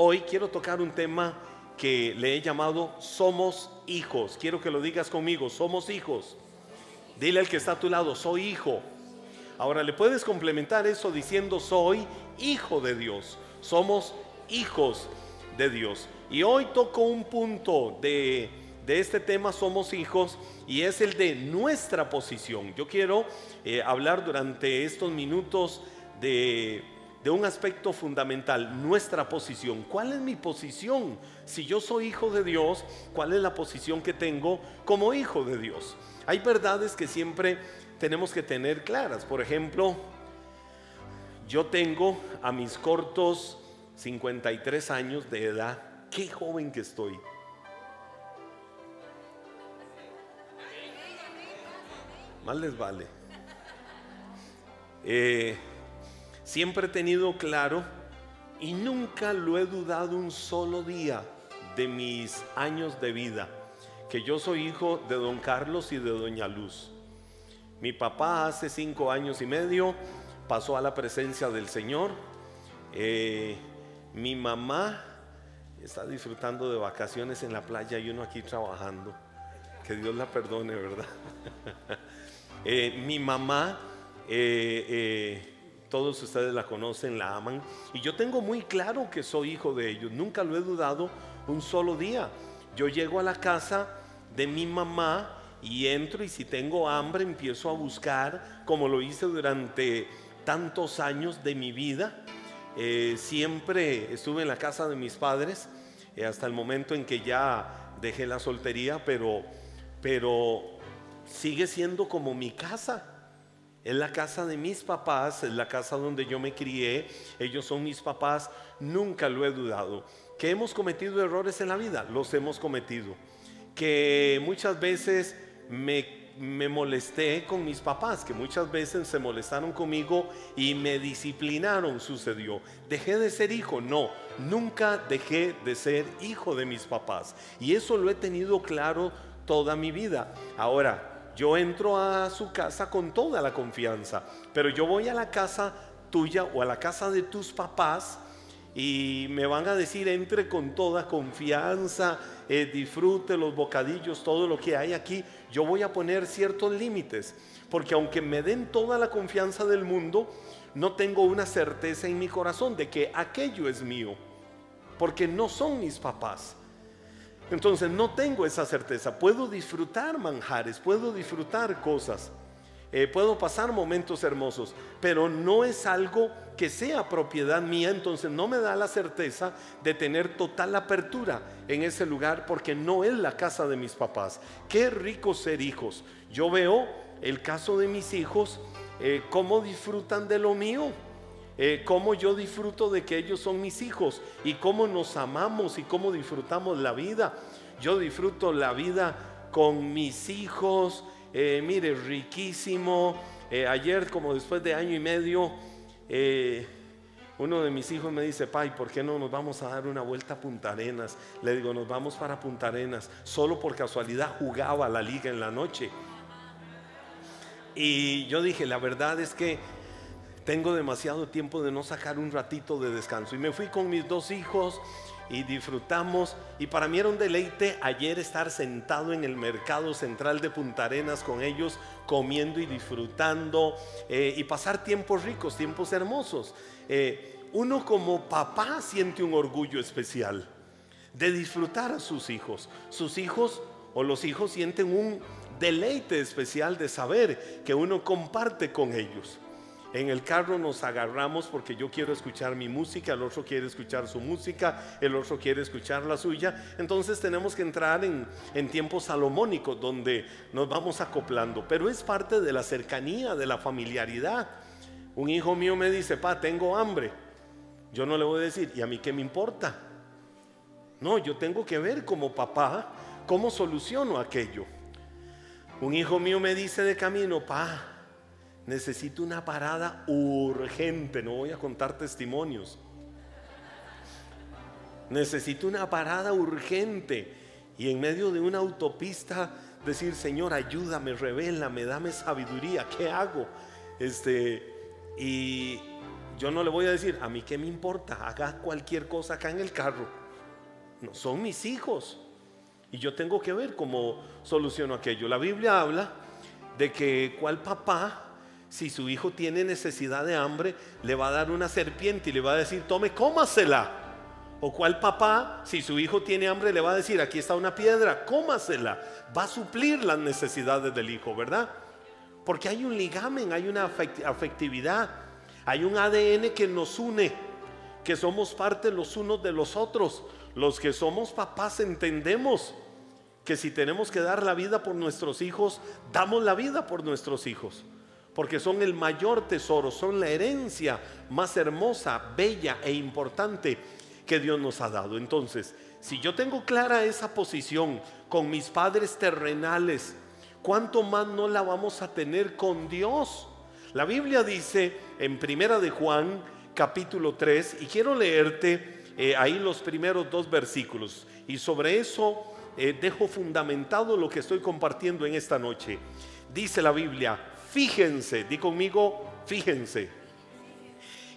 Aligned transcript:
Hoy 0.00 0.20
quiero 0.20 0.46
tocar 0.46 0.80
un 0.80 0.92
tema 0.92 1.36
que 1.76 2.14
le 2.16 2.36
he 2.36 2.40
llamado 2.40 2.94
Somos 3.00 3.68
hijos. 3.88 4.38
Quiero 4.40 4.60
que 4.60 4.70
lo 4.70 4.80
digas 4.80 5.10
conmigo, 5.10 5.50
somos 5.50 5.90
hijos. 5.90 6.36
Dile 7.18 7.40
al 7.40 7.48
que 7.48 7.56
está 7.56 7.72
a 7.72 7.80
tu 7.80 7.90
lado, 7.90 8.14
soy 8.14 8.44
hijo. 8.44 8.80
Ahora 9.58 9.82
le 9.82 9.92
puedes 9.92 10.22
complementar 10.22 10.86
eso 10.86 11.10
diciendo, 11.10 11.58
soy 11.58 12.06
hijo 12.38 12.80
de 12.80 12.94
Dios. 12.94 13.38
Somos 13.60 14.14
hijos 14.48 15.08
de 15.56 15.68
Dios. 15.68 16.06
Y 16.30 16.44
hoy 16.44 16.68
toco 16.72 17.00
un 17.00 17.24
punto 17.24 17.98
de, 18.00 18.50
de 18.86 19.00
este 19.00 19.18
tema, 19.18 19.52
somos 19.52 19.92
hijos, 19.92 20.38
y 20.68 20.82
es 20.82 21.00
el 21.00 21.14
de 21.14 21.34
nuestra 21.34 22.08
posición. 22.08 22.72
Yo 22.76 22.86
quiero 22.86 23.24
eh, 23.64 23.82
hablar 23.84 24.24
durante 24.24 24.84
estos 24.84 25.10
minutos 25.10 25.82
de 26.20 26.84
de 27.28 27.32
un 27.32 27.44
aspecto 27.44 27.92
fundamental, 27.92 28.80
nuestra 28.82 29.28
posición. 29.28 29.82
¿Cuál 29.82 30.14
es 30.14 30.18
mi 30.18 30.34
posición? 30.34 31.18
Si 31.44 31.66
yo 31.66 31.78
soy 31.78 32.06
hijo 32.06 32.30
de 32.30 32.42
Dios, 32.42 32.86
¿cuál 33.12 33.34
es 33.34 33.42
la 33.42 33.52
posición 33.52 34.00
que 34.00 34.14
tengo 34.14 34.58
como 34.86 35.12
hijo 35.12 35.44
de 35.44 35.58
Dios? 35.58 35.94
Hay 36.24 36.38
verdades 36.38 36.96
que 36.96 37.06
siempre 37.06 37.58
tenemos 37.98 38.32
que 38.32 38.42
tener 38.42 38.82
claras. 38.82 39.26
Por 39.26 39.42
ejemplo, 39.42 39.94
yo 41.46 41.66
tengo 41.66 42.18
a 42.40 42.50
mis 42.50 42.78
cortos 42.78 43.58
53 43.96 44.90
años 44.90 45.30
de 45.30 45.44
edad. 45.44 45.82
Qué 46.10 46.28
joven 46.28 46.72
que 46.72 46.80
estoy. 46.80 47.20
Mal 52.46 52.58
les 52.58 52.78
vale. 52.78 53.06
Eh, 55.04 55.58
Siempre 56.48 56.86
he 56.86 56.88
tenido 56.88 57.36
claro 57.36 57.84
y 58.58 58.72
nunca 58.72 59.34
lo 59.34 59.58
he 59.58 59.66
dudado 59.66 60.16
un 60.16 60.30
solo 60.30 60.82
día 60.82 61.22
de 61.76 61.86
mis 61.86 62.42
años 62.56 62.98
de 63.02 63.12
vida, 63.12 63.48
que 64.08 64.22
yo 64.22 64.38
soy 64.38 64.66
hijo 64.66 64.98
de 65.10 65.16
don 65.16 65.40
Carlos 65.40 65.92
y 65.92 65.98
de 65.98 66.08
doña 66.08 66.48
Luz. 66.48 66.90
Mi 67.82 67.92
papá 67.92 68.46
hace 68.46 68.70
cinco 68.70 69.12
años 69.12 69.42
y 69.42 69.46
medio 69.46 69.94
pasó 70.48 70.78
a 70.78 70.80
la 70.80 70.94
presencia 70.94 71.50
del 71.50 71.68
Señor. 71.68 72.12
Eh, 72.94 73.58
mi 74.14 74.34
mamá 74.34 75.04
está 75.82 76.06
disfrutando 76.06 76.72
de 76.72 76.78
vacaciones 76.78 77.42
en 77.42 77.52
la 77.52 77.60
playa 77.60 77.98
y 77.98 78.08
uno 78.08 78.22
aquí 78.22 78.40
trabajando. 78.40 79.14
Que 79.86 79.96
Dios 79.96 80.14
la 80.14 80.24
perdone, 80.24 80.74
¿verdad? 80.74 81.06
Eh, 82.64 83.04
mi 83.06 83.20
mamá 83.20 83.78
eh, 84.28 85.57
todos 85.88 86.22
ustedes 86.22 86.52
la 86.52 86.66
conocen, 86.66 87.18
la 87.18 87.36
aman. 87.36 87.62
Y 87.94 88.00
yo 88.00 88.14
tengo 88.14 88.40
muy 88.40 88.62
claro 88.62 89.10
que 89.10 89.22
soy 89.22 89.52
hijo 89.52 89.74
de 89.74 89.90
ellos. 89.90 90.12
Nunca 90.12 90.44
lo 90.44 90.56
he 90.56 90.60
dudado 90.60 91.10
un 91.46 91.62
solo 91.62 91.96
día. 91.96 92.28
Yo 92.76 92.88
llego 92.88 93.20
a 93.20 93.22
la 93.22 93.34
casa 93.34 93.88
de 94.36 94.46
mi 94.46 94.66
mamá 94.66 95.34
y 95.62 95.86
entro 95.86 96.22
y 96.22 96.28
si 96.28 96.44
tengo 96.44 96.88
hambre 96.88 97.24
empiezo 97.24 97.70
a 97.70 97.72
buscar, 97.72 98.62
como 98.64 98.88
lo 98.88 99.02
hice 99.02 99.26
durante 99.26 100.06
tantos 100.44 101.00
años 101.00 101.42
de 101.42 101.54
mi 101.54 101.72
vida. 101.72 102.24
Eh, 102.76 103.16
siempre 103.18 104.12
estuve 104.12 104.42
en 104.42 104.48
la 104.48 104.56
casa 104.56 104.88
de 104.88 104.94
mis 104.94 105.14
padres 105.14 105.68
eh, 106.14 106.24
hasta 106.24 106.46
el 106.46 106.52
momento 106.52 106.94
en 106.94 107.04
que 107.04 107.20
ya 107.20 107.94
dejé 108.00 108.26
la 108.26 108.38
soltería, 108.38 109.04
pero, 109.04 109.42
pero 110.00 110.62
sigue 111.24 111.66
siendo 111.66 112.08
como 112.08 112.34
mi 112.34 112.52
casa. 112.52 113.17
Es 113.84 113.94
la 113.94 114.12
casa 114.12 114.44
de 114.44 114.56
mis 114.56 114.82
papás, 114.82 115.44
es 115.44 115.52
la 115.52 115.68
casa 115.68 115.96
donde 115.96 116.26
yo 116.26 116.38
me 116.38 116.52
crié, 116.52 117.06
ellos 117.38 117.64
son 117.64 117.84
mis 117.84 118.00
papás, 118.00 118.50
nunca 118.80 119.28
lo 119.28 119.46
he 119.46 119.50
dudado. 119.50 120.04
Que 120.38 120.50
hemos 120.50 120.74
cometido 120.74 121.22
errores 121.22 121.60
en 121.60 121.68
la 121.68 121.76
vida, 121.76 122.04
los 122.10 122.32
hemos 122.34 122.58
cometido. 122.58 123.14
Que 123.74 124.40
muchas 124.44 124.78
veces 124.78 125.36
me, 125.70 126.32
me 126.38 126.68
molesté 126.68 127.44
con 127.44 127.64
mis 127.64 127.80
papás, 127.80 128.24
que 128.24 128.34
muchas 128.34 128.70
veces 128.70 129.06
se 129.06 129.18
molestaron 129.18 129.72
conmigo 129.72 130.28
y 130.56 130.74
me 130.74 130.98
disciplinaron, 130.98 132.00
sucedió. 132.00 132.60
¿Dejé 132.88 133.16
de 133.16 133.30
ser 133.30 133.52
hijo? 133.52 133.80
No, 133.80 134.10
nunca 134.38 134.98
dejé 135.08 135.54
de 135.64 135.74
ser 135.74 136.04
hijo 136.20 136.54
de 136.54 136.66
mis 136.66 136.82
papás. 136.82 137.34
Y 137.60 137.74
eso 137.74 137.96
lo 137.96 138.10
he 138.10 138.14
tenido 138.14 138.60
claro 138.60 139.12
toda 139.46 139.76
mi 139.76 139.92
vida. 139.92 140.34
Ahora, 140.56 141.17
yo 141.38 141.56
entro 141.56 141.96
a 141.96 142.28
su 142.30 142.50
casa 142.50 142.90
con 142.90 143.14
toda 143.14 143.40
la 143.40 143.54
confianza, 143.54 144.24
pero 144.52 144.70
yo 144.70 144.86
voy 144.86 145.08
a 145.08 145.14
la 145.14 145.30
casa 145.30 145.72
tuya 146.10 146.42
o 146.42 146.62
a 146.62 146.64
la 146.64 146.80
casa 146.80 147.12
de 147.12 147.22
tus 147.22 147.52
papás 147.52 148.18
y 148.74 149.28
me 149.30 149.46
van 149.46 149.68
a 149.68 149.76
decir 149.76 150.08
entre 150.08 150.48
con 150.48 150.74
toda 150.74 151.06
confianza, 151.06 152.18
eh, 152.48 152.68
disfrute 152.72 153.36
los 153.36 153.54
bocadillos, 153.54 154.24
todo 154.24 154.48
lo 154.48 154.58
que 154.58 154.76
hay 154.76 154.92
aquí. 154.92 155.24
Yo 155.52 155.64
voy 155.64 155.82
a 155.82 155.92
poner 155.92 156.26
ciertos 156.26 156.72
límites, 156.72 157.36
porque 157.70 157.94
aunque 157.94 158.20
me 158.20 158.42
den 158.42 158.72
toda 158.72 158.98
la 158.98 159.08
confianza 159.08 159.64
del 159.64 159.84
mundo, 159.84 160.28
no 160.74 160.94
tengo 160.94 161.22
una 161.22 161.46
certeza 161.46 162.08
en 162.08 162.18
mi 162.18 162.26
corazón 162.26 162.76
de 162.76 162.90
que 162.90 163.12
aquello 163.14 163.68
es 163.68 163.80
mío, 163.80 164.16
porque 164.98 165.28
no 165.28 165.48
son 165.48 165.78
mis 165.78 166.00
papás. 166.00 166.56
Entonces 167.50 167.90
no 167.90 168.10
tengo 168.10 168.44
esa 168.44 168.66
certeza. 168.66 169.18
Puedo 169.18 169.48
disfrutar 169.48 170.18
manjares, 170.18 170.78
puedo 170.78 171.12
disfrutar 171.12 171.80
cosas, 171.80 172.30
eh, 172.92 173.06
puedo 173.06 173.38
pasar 173.38 173.72
momentos 173.72 174.22
hermosos, 174.24 174.74
pero 175.00 175.28
no 175.28 175.64
es 175.64 175.86
algo 175.86 176.30
que 176.56 176.68
sea 176.68 177.08
propiedad 177.08 177.62
mía, 177.62 177.90
entonces 177.90 178.30
no 178.30 178.48
me 178.48 178.58
da 178.58 178.74
la 178.76 178.88
certeza 178.88 179.52
de 179.82 179.94
tener 179.94 180.36
total 180.36 180.74
apertura 180.74 181.40
en 181.68 181.82
ese 181.82 182.04
lugar 182.04 182.46
porque 182.46 182.74
no 182.74 183.04
es 183.04 183.12
la 183.14 183.36
casa 183.36 183.66
de 183.68 183.76
mis 183.76 183.92
papás. 183.92 184.40
Qué 184.68 184.90
rico 184.90 185.34
ser 185.34 185.60
hijos. 185.60 186.04
Yo 186.32 186.50
veo 186.50 186.86
el 187.22 187.42
caso 187.42 187.78
de 187.78 187.88
mis 187.88 188.12
hijos, 188.12 188.60
eh, 189.00 189.22
cómo 189.30 189.60
disfrutan 189.60 190.28
de 190.28 190.38
lo 190.38 190.54
mío. 190.54 190.90
Eh, 191.60 191.82
cómo 191.84 192.14
yo 192.14 192.36
disfruto 192.36 192.88
de 192.88 193.04
que 193.04 193.16
ellos 193.18 193.40
son 193.40 193.60
mis 193.60 193.82
hijos 193.82 194.22
y 194.44 194.54
cómo 194.54 194.86
nos 194.86 195.16
amamos 195.16 195.76
y 195.78 195.82
cómo 195.82 196.12
disfrutamos 196.12 196.78
la 196.78 196.92
vida. 196.92 197.34
Yo 197.80 197.98
disfruto 197.98 198.52
la 198.52 198.72
vida 198.72 199.48
con 199.50 199.92
mis 199.92 200.28
hijos, 200.28 201.02
eh, 201.32 201.60
mire, 201.64 201.94
riquísimo. 201.94 203.20
Eh, 203.50 203.66
ayer, 203.66 204.08
como 204.08 204.34
después 204.34 204.62
de 204.62 204.74
año 204.74 204.94
y 204.94 205.00
medio, 205.00 205.52
uno 207.38 207.62
de 207.62 207.70
mis 207.70 207.90
hijos 207.90 208.12
me 208.12 208.22
dice, 208.22 208.46
Pai, 208.46 208.74
¿por 208.74 208.88
qué 208.88 209.02
no 209.02 209.18
nos 209.18 209.30
vamos 209.30 209.60
a 209.62 209.68
dar 209.68 209.86
una 209.88 210.02
vuelta 210.02 210.34
a 210.34 210.40
Punta 210.40 210.70
Arenas? 210.70 211.18
Le 211.42 211.56
digo, 211.56 211.74
nos 211.74 211.88
vamos 211.88 212.14
para 212.14 212.38
Punta 212.38 212.68
Arenas. 212.68 213.10
Solo 213.24 213.58
por 213.58 213.74
casualidad 213.74 214.36
jugaba 214.38 214.88
la 214.88 215.02
liga 215.02 215.28
en 215.28 215.40
la 215.40 215.50
noche. 215.50 215.90
Y 217.74 218.26
yo 218.26 218.42
dije, 218.42 218.64
la 218.64 218.78
verdad 218.78 219.20
es 219.20 219.34
que 219.34 219.58
tengo 220.48 220.74
demasiado 220.74 221.28
tiempo 221.28 221.62
de 221.62 221.70
no 221.70 221.82
sacar 221.82 222.18
un 222.18 222.32
ratito 222.32 222.80
de 222.80 222.90
descanso. 222.90 223.34
Y 223.34 223.38
me 223.38 223.52
fui 223.52 223.66
con 223.66 223.90
mis 223.90 224.08
dos 224.08 224.30
hijos 224.30 224.80
y 225.28 225.42
disfrutamos. 225.42 226.36
Y 226.58 226.68
para 226.68 226.88
mí 226.88 226.98
era 226.98 227.10
un 227.10 227.18
deleite 227.18 227.76
ayer 227.82 228.18
estar 228.18 228.50
sentado 228.50 229.12
en 229.12 229.24
el 229.24 229.36
mercado 229.36 229.92
central 229.92 230.40
de 230.40 230.48
Punta 230.48 230.86
Arenas 230.86 231.22
con 231.22 231.42
ellos, 231.42 231.78
comiendo 232.06 232.60
y 232.60 232.64
disfrutando 232.64 233.76
eh, 234.08 234.32
y 234.38 234.44
pasar 234.44 234.82
tiempos 234.82 235.22
ricos, 235.24 235.54
tiempos 235.54 235.92
hermosos. 235.92 236.54
Eh, 236.88 237.40
uno 237.52 237.84
como 237.84 238.26
papá 238.26 238.80
siente 238.80 239.22
un 239.22 239.34
orgullo 239.34 239.78
especial 239.78 240.48
de 241.12 241.30
disfrutar 241.30 241.92
a 241.92 242.00
sus 242.00 242.30
hijos. 242.30 242.70
Sus 242.88 243.18
hijos 243.18 243.60
o 243.92 244.02
los 244.02 244.24
hijos 244.24 244.52
sienten 244.52 244.96
un 244.96 245.20
deleite 245.60 246.18
especial 246.18 246.78
de 246.78 246.88
saber 246.88 247.60
que 247.66 247.74
uno 247.74 248.02
comparte 248.02 248.72
con 248.72 248.94
ellos. 248.94 249.38
En 249.94 250.10
el 250.10 250.22
carro 250.22 250.58
nos 250.58 250.84
agarramos 250.84 251.46
porque 251.46 251.74
yo 251.74 251.90
quiero 251.90 252.12
escuchar 252.12 252.54
mi 252.54 252.68
música, 252.68 253.14
el 253.14 253.22
otro 253.22 253.42
quiere 253.42 253.66
escuchar 253.66 254.06
su 254.06 254.20
música, 254.20 254.98
el 255.00 255.14
otro 255.14 255.38
quiere 255.38 255.62
escuchar 255.62 256.04
la 256.04 256.18
suya. 256.18 256.74
Entonces 256.76 257.18
tenemos 257.20 257.56
que 257.56 257.62
entrar 257.62 258.04
en, 258.04 258.26
en 258.52 258.68
tiempos 258.68 259.04
salomónicos 259.04 259.80
donde 259.80 260.26
nos 260.52 260.68
vamos 260.68 261.00
acoplando. 261.00 261.66
Pero 261.66 261.88
es 261.88 262.02
parte 262.02 262.42
de 262.42 262.52
la 262.52 262.62
cercanía, 262.62 263.34
de 263.34 263.46
la 263.46 263.56
familiaridad. 263.56 264.48
Un 265.16 265.30
hijo 265.30 265.54
mío 265.54 265.74
me 265.74 265.90
dice, 265.90 266.18
pa, 266.18 266.38
tengo 266.38 266.76
hambre. 266.76 267.10
Yo 267.92 268.04
no 268.04 268.18
le 268.18 268.24
voy 268.24 268.40
a 268.40 268.44
decir, 268.44 268.70
¿y 268.74 268.82
a 268.82 268.86
mí 268.86 268.98
qué 268.98 269.14
me 269.14 269.22
importa? 269.22 269.74
No, 271.00 271.16
yo 271.16 271.38
tengo 271.38 271.64
que 271.64 271.78
ver 271.78 272.04
como 272.04 272.34
papá 272.34 272.92
cómo 273.26 273.50
soluciono 273.50 274.18
aquello. 274.18 274.66
Un 275.80 275.94
hijo 275.94 276.18
mío 276.18 276.40
me 276.40 276.54
dice 276.54 276.82
de 276.82 276.94
camino, 276.94 277.44
pa, 277.46 277.97
necesito 278.68 279.22
una 279.22 279.46
parada 279.46 280.04
urgente, 280.08 281.22
no 281.22 281.36
voy 281.36 281.50
a 281.50 281.56
contar 281.56 281.96
testimonios. 281.96 282.78
Necesito 285.08 285.66
una 285.66 285.88
parada 285.88 286.34
urgente 286.34 287.32
y 287.78 287.90
en 287.90 287.98
medio 287.98 288.30
de 288.30 288.40
una 288.40 288.58
autopista 288.58 289.52
decir, 289.86 290.14
Señor, 290.14 290.52
ayúdame, 290.52 291.14
revélame, 291.14 291.86
dame 291.86 292.12
sabiduría, 292.12 292.86
¿qué 292.94 293.08
hago? 293.08 293.46
Este, 293.98 294.62
y 295.16 295.80
yo 296.38 296.50
no 296.50 296.62
le 296.62 296.68
voy 296.68 296.84
a 296.84 296.90
decir, 296.90 297.18
a 297.22 297.28
mí 297.30 297.40
qué 297.40 297.56
me 297.56 297.66
importa, 297.66 298.16
haga 298.28 298.58
cualquier 298.58 299.08
cosa 299.08 299.34
acá 299.34 299.48
en 299.48 299.60
el 299.60 299.72
carro. 299.72 300.06
No, 301.00 301.14
son 301.14 301.40
mis 301.40 301.64
hijos. 301.64 302.20
Y 302.92 302.98
yo 302.98 303.14
tengo 303.14 303.40
que 303.40 303.54
ver 303.54 303.74
cómo 303.74 304.22
soluciono 304.42 304.92
aquello. 304.92 305.26
La 305.26 305.38
Biblia 305.38 305.80
habla 305.80 306.12
de 306.76 306.92
que 306.92 307.34
cuál 307.40 307.62
papá, 307.62 308.27
si 308.68 308.90
su 308.90 309.08
hijo 309.08 309.30
tiene 309.30 309.64
necesidad 309.64 310.24
de 310.24 310.36
hambre, 310.36 310.74
le 311.02 311.14
va 311.14 311.28
a 311.28 311.32
dar 311.32 311.50
una 311.50 311.68
serpiente 311.68 312.30
y 312.30 312.32
le 312.32 312.40
va 312.40 312.52
a 312.52 312.56
decir, 312.56 312.82
tome, 312.86 313.14
cómasela. 313.14 313.90
O 314.60 314.72
cuál 314.72 314.98
papá, 314.98 315.62
si 315.64 315.80
su 315.80 315.98
hijo 315.98 316.22
tiene 316.22 316.48
hambre, 316.48 316.72
le 316.72 316.80
va 316.80 316.90
a 316.90 316.96
decir, 316.96 317.20
aquí 317.20 317.38
está 317.38 317.54
una 317.54 317.74
piedra, 317.74 318.26
cómasela. 318.26 319.00
Va 319.36 319.44
a 319.44 319.48
suplir 319.48 320.04
las 320.04 320.18
necesidades 320.18 320.94
del 320.94 321.10
hijo, 321.10 321.34
¿verdad? 321.34 321.70
Porque 322.44 322.68
hay 322.68 322.84
un 322.84 322.96
ligamen, 322.96 323.52
hay 323.52 323.68
una 323.68 323.90
afectividad, 324.24 325.10
hay 325.64 325.84
un 325.84 325.96
ADN 325.96 326.50
que 326.54 326.66
nos 326.66 326.98
une, 326.98 327.32
que 328.04 328.16
somos 328.16 328.54
parte 328.54 328.90
los 328.90 329.16
unos 329.16 329.42
de 329.42 329.52
los 329.52 329.76
otros. 329.76 330.24
Los 330.54 330.80
que 330.80 330.92
somos 330.92 331.30
papás 331.30 331.78
entendemos 331.80 332.74
que 333.44 333.56
si 333.56 333.70
tenemos 333.70 334.10
que 334.10 334.20
dar 334.20 334.42
la 334.42 334.54
vida 334.54 334.82
por 334.82 334.94
nuestros 334.94 335.40
hijos, 335.40 335.80
damos 336.12 336.42
la 336.42 336.54
vida 336.54 336.86
por 336.86 337.04
nuestros 337.04 337.46
hijos. 337.46 337.84
Porque 338.38 338.60
son 338.60 338.82
el 338.82 338.94
mayor 338.94 339.48
tesoro, 339.48 339.90
son 339.90 340.20
la 340.20 340.28
herencia 340.28 341.00
más 341.28 341.56
hermosa, 341.56 342.22
bella 342.36 342.78
e 342.84 342.92
importante 342.92 343.76
que 344.24 344.38
Dios 344.38 344.60
nos 344.60 344.80
ha 344.80 344.88
dado. 344.88 345.18
Entonces, 345.18 345.74
si 345.98 346.20
yo 346.20 346.36
tengo 346.36 346.64
clara 346.64 347.04
esa 347.04 347.34
posición 347.34 348.00
con 348.28 348.48
mis 348.48 348.68
padres 348.68 349.18
terrenales, 349.18 350.14
¿cuánto 350.62 351.02
más 351.02 351.26
no 351.26 351.48
la 351.48 351.62
vamos 351.62 352.00
a 352.00 352.14
tener 352.14 352.54
con 352.54 352.88
Dios? 352.88 353.48
La 353.92 354.04
Biblia 354.04 354.44
dice 354.44 354.96
en 355.18 355.40
Primera 355.40 355.80
de 355.80 355.90
Juan, 355.90 356.40
capítulo 356.74 357.34
3, 357.34 357.78
y 357.80 357.86
quiero 357.86 358.14
leerte 358.14 359.02
eh, 359.16 359.34
ahí 359.34 359.58
los 359.58 359.78
primeros 359.78 360.30
dos 360.30 360.48
versículos, 360.48 361.26
y 361.48 361.58
sobre 361.58 361.98
eso 361.98 362.44
eh, 362.76 362.96
dejo 363.00 363.26
fundamentado 363.26 364.16
lo 364.16 364.28
que 364.28 364.38
estoy 364.38 364.60
compartiendo 364.60 365.26
en 365.26 365.34
esta 365.34 365.58
noche. 365.58 365.98
Dice 366.54 366.80
la 366.80 366.92
Biblia, 366.92 367.56
fíjense, 367.70 368.44
di 368.44 368.58
conmigo, 368.58 369.24
fíjense, 369.46 370.08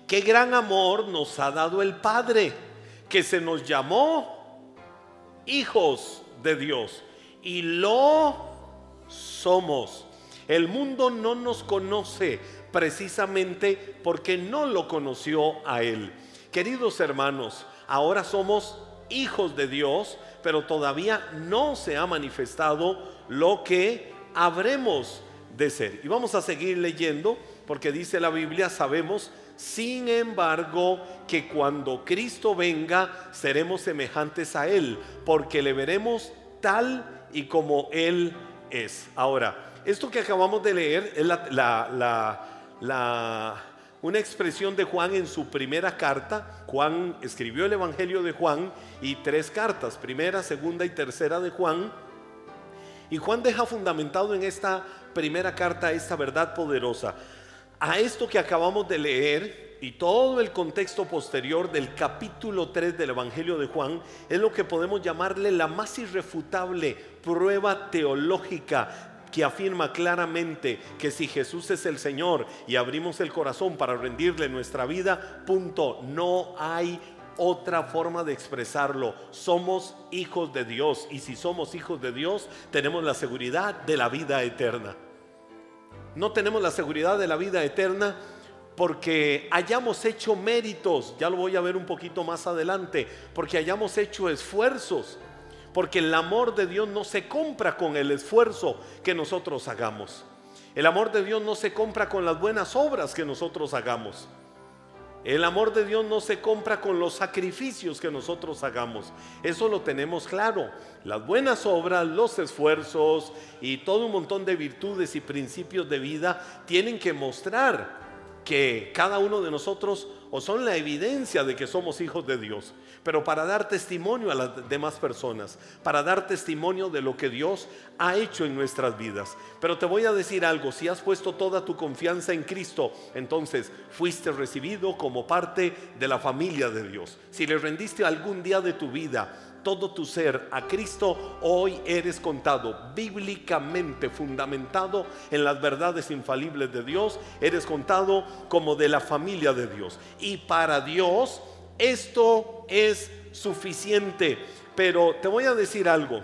qué 0.08 0.22
gran 0.22 0.54
amor 0.54 1.08
nos 1.08 1.40
ha 1.40 1.52
dado 1.52 1.82
el 1.82 1.96
Padre 1.96 2.54
que 3.10 3.24
se 3.24 3.42
nos 3.42 3.64
llamó 3.64 4.64
hijos 5.46 6.24
de 6.42 6.56
Dios 6.56 7.04
y 7.42 7.62
lo 7.62 8.36
somos. 9.08 10.06
El 10.48 10.68
mundo 10.68 11.10
no 11.10 11.36
nos 11.36 11.64
conoce 11.64 12.40
precisamente 12.72 13.96
porque 14.04 14.38
no 14.38 14.66
lo 14.66 14.88
conoció 14.88 15.68
a 15.68 15.84
Él. 15.84 16.12
Queridos 16.52 17.00
hermanos, 17.00 17.66
ahora 17.88 18.24
somos 18.24 18.78
hijos 19.10 19.56
de 19.56 19.68
Dios, 19.68 20.18
pero 20.42 20.66
todavía 20.66 21.30
no 21.34 21.76
se 21.76 21.98
ha 21.98 22.06
manifestado 22.06 22.98
lo 23.28 23.64
que 23.64 24.14
habremos 24.34 25.22
ser. 25.70 26.02
Y 26.04 26.08
vamos 26.08 26.36
a 26.36 26.42
seguir 26.42 26.78
leyendo 26.78 27.38
porque 27.68 27.92
dice 27.92 28.20
la 28.20 28.30
Biblia, 28.30 28.70
sabemos 28.70 29.32
sin 29.62 30.10
embargo, 30.10 31.00
que 31.28 31.48
cuando 31.48 32.04
Cristo 32.04 32.56
venga, 32.56 33.30
seremos 33.32 33.82
semejantes 33.82 34.56
a 34.56 34.68
Él, 34.68 34.98
porque 35.24 35.62
le 35.62 35.72
veremos 35.74 36.34
tal 36.62 37.28
y 37.32 37.44
como 37.44 37.88
Él 37.92 38.34
es. 38.72 39.08
Ahora, 39.16 39.72
esto 39.86 40.10
que 40.10 40.20
acabamos 40.20 40.64
de 40.64 40.74
leer 40.74 41.14
es 41.16 41.26
la, 41.26 42.48
una 44.02 44.18
expresión 44.18 44.76
de 44.76 44.84
Juan 44.84 45.14
en 45.14 45.28
su 45.28 45.48
primera 45.48 45.96
carta. 45.96 46.64
Juan 46.66 47.16
escribió 47.22 47.66
el 47.66 47.74
Evangelio 47.74 48.24
de 48.24 48.32
Juan 48.32 48.74
y 49.00 49.14
tres 49.18 49.52
cartas, 49.52 49.96
primera, 49.96 50.42
segunda 50.42 50.86
y 50.86 50.90
tercera 50.90 51.40
de 51.40 51.52
Juan. 51.52 51.94
Y 53.12 53.18
Juan 53.18 53.44
deja 53.44 53.68
fundamentado 53.68 54.34
en 54.34 54.42
esta 54.42 54.86
primera 55.14 55.54
carta 55.56 55.92
esta 55.92 56.16
verdad 56.16 56.54
poderosa. 56.54 57.16
A 57.80 58.00
esto 58.00 58.28
que 58.28 58.40
acabamos 58.40 58.88
de 58.88 58.98
leer 59.00 59.78
y 59.82 59.94
todo 59.94 60.40
el 60.40 60.52
contexto 60.52 61.06
posterior 61.06 61.72
del 61.72 61.96
capítulo 61.96 62.70
3 62.70 62.98
del 62.98 63.10
Evangelio 63.10 63.58
de 63.58 63.66
Juan 63.66 64.02
es 64.30 64.40
lo 64.40 64.52
que 64.52 64.64
podemos 64.64 65.02
llamarle 65.02 65.52
la 65.52 65.68
más 65.68 65.98
irrefutable 65.98 66.96
prueba 67.24 67.90
teológica 67.90 69.12
que 69.32 69.44
afirma 69.44 69.92
claramente 69.92 70.80
que 71.00 71.10
si 71.10 71.28
Jesús 71.28 71.72
es 71.72 71.86
el 71.86 71.98
Señor 71.98 72.46
y 72.68 72.76
abrimos 72.76 73.20
el 73.22 73.32
corazón 73.32 73.78
para 73.78 73.96
rendirle 73.96 74.50
nuestra 74.50 74.86
vida, 74.86 75.42
punto, 75.48 76.02
no 76.04 76.54
hay 76.60 77.00
otra 77.44 77.82
forma 77.84 78.24
de 78.24 78.34
expresarlo. 78.34 79.16
Somos 79.32 79.96
hijos 80.12 80.54
de 80.54 80.64
Dios 80.64 81.08
y 81.10 81.20
si 81.20 81.36
somos 81.36 81.74
hijos 81.74 82.00
de 82.00 82.12
Dios 82.12 82.48
tenemos 82.70 83.04
la 83.04 83.16
seguridad 83.16 83.74
de 83.82 83.98
la 83.98 84.10
vida 84.10 84.44
eterna. 84.44 84.96
No 86.16 86.34
tenemos 86.34 86.62
la 86.62 86.70
seguridad 86.70 87.18
de 87.18 87.28
la 87.28 87.38
vida 87.38 87.64
eterna 87.64 88.16
porque 88.76 89.48
hayamos 89.50 90.06
hecho 90.06 90.36
méritos, 90.36 91.16
ya 91.20 91.32
lo 91.32 91.38
voy 91.38 91.56
a 91.56 91.62
ver 91.62 91.76
un 91.76 91.88
poquito 91.88 92.24
más 92.24 92.46
adelante, 92.46 93.08
porque 93.34 93.58
hayamos 93.58 93.98
hecho 93.98 94.30
esfuerzos, 94.30 95.18
porque 95.74 95.98
el 95.98 96.14
amor 96.14 96.54
de 96.54 96.68
Dios 96.68 96.88
no 96.88 97.04
se 97.04 97.28
compra 97.28 97.76
con 97.76 97.98
el 97.98 98.12
esfuerzo 98.12 98.80
que 99.04 99.16
nosotros 99.16 99.68
hagamos. 99.68 100.26
El 100.76 100.86
amor 100.86 101.12
de 101.12 101.24
Dios 101.24 101.42
no 101.42 101.56
se 101.56 101.74
compra 101.74 102.08
con 102.08 102.24
las 102.24 102.40
buenas 102.40 102.76
obras 102.76 103.16
que 103.16 103.26
nosotros 103.26 103.74
hagamos. 103.74 104.28
El 105.24 105.44
amor 105.44 105.72
de 105.74 105.86
Dios 105.86 106.04
no 106.06 106.20
se 106.20 106.42
compra 106.42 106.82
con 106.82 107.00
los 107.00 107.14
sacrificios 107.14 108.02
que 108.02 108.10
nosotros 108.10 108.64
hagamos. 108.64 109.14
Eso 109.44 109.68
lo 109.68 109.82
tenemos 109.82 110.28
claro. 110.28 110.72
Las 111.04 111.26
buenas 111.26 111.68
obras, 111.68 112.08
los 112.08 112.40
esfuerzos 112.40 113.32
y 113.62 113.78
todo 113.78 114.08
un 114.08 114.12
montón 114.14 114.46
de 114.46 114.56
virtudes 114.56 115.16
y 115.16 115.22
principios 115.22 115.88
de 115.88 116.00
vida 116.00 116.64
tienen 116.66 116.98
que 116.98 117.14
mostrar 117.14 118.02
que 118.44 118.92
cada 118.96 119.20
uno 119.20 119.42
de 119.42 119.52
nosotros 119.52 120.08
o 120.32 120.42
son 120.42 120.66
la 120.66 120.76
evidencia 120.76 121.44
de 121.44 121.56
que 121.56 121.68
somos 121.68 122.02
hijos 122.02 122.26
de 122.26 122.38
Dios, 122.38 122.74
pero 123.04 123.24
para 123.24 123.46
dar 123.46 123.68
testimonio 123.68 124.32
a 124.32 124.36
las 124.36 124.70
demás 124.70 124.96
personas, 124.96 125.58
para 125.84 126.04
dar 126.04 126.28
testimonio 126.28 126.90
de 126.90 127.02
lo 127.02 127.18
que 127.18 127.30
Dios 127.30 127.68
ha 127.98 128.16
hecho 128.16 128.46
en 128.46 128.56
nuestras 128.56 128.98
vidas. 128.98 129.36
Pero 129.60 129.78
te 129.78 129.86
voy 129.86 130.06
a 130.06 130.12
decir 130.12 130.46
algo, 130.46 130.72
si 130.72 130.88
has 130.88 131.02
puesto 131.02 131.34
toda 131.34 131.66
tu 131.66 131.76
confianza 131.76 132.34
en 132.34 132.44
Cristo, 132.44 132.92
entonces 133.14 133.72
fuiste 133.92 134.32
recibido 134.32 134.98
como 134.98 135.26
parte 135.26 135.74
de 136.00 136.08
la 136.08 136.20
familia 136.20 136.70
de 136.70 136.88
Dios. 136.88 137.18
Si 137.32 137.48
le 137.48 137.58
rendiste 137.58 138.06
algún 138.06 138.44
día 138.44 138.62
de 138.62 138.74
tu 138.74 138.92
vida, 138.92 139.52
todo 139.64 139.92
tu 139.92 140.06
ser 140.06 140.48
a 140.52 140.68
Cristo, 140.68 141.38
hoy 141.42 141.80
eres 141.86 142.20
contado 142.20 142.92
bíblicamente 142.96 144.10
fundamentado 144.10 145.06
en 145.30 145.44
las 145.44 145.62
verdades 145.62 146.10
infalibles 146.12 146.72
de 146.74 146.84
Dios, 146.84 147.20
eres 147.40 147.66
contado 147.66 148.26
como 148.50 148.76
de 148.76 148.90
la 148.90 149.00
familia 149.00 149.54
de 149.54 149.68
Dios. 149.68 150.00
Y 150.20 150.38
para 150.38 150.82
Dios 150.82 151.42
esto 151.82 152.66
es 152.68 153.12
suficiente. 153.32 154.38
Pero 154.76 155.16
te 155.22 155.28
voy 155.28 155.46
a 155.46 155.56
decir 155.56 155.90
algo. 155.90 156.22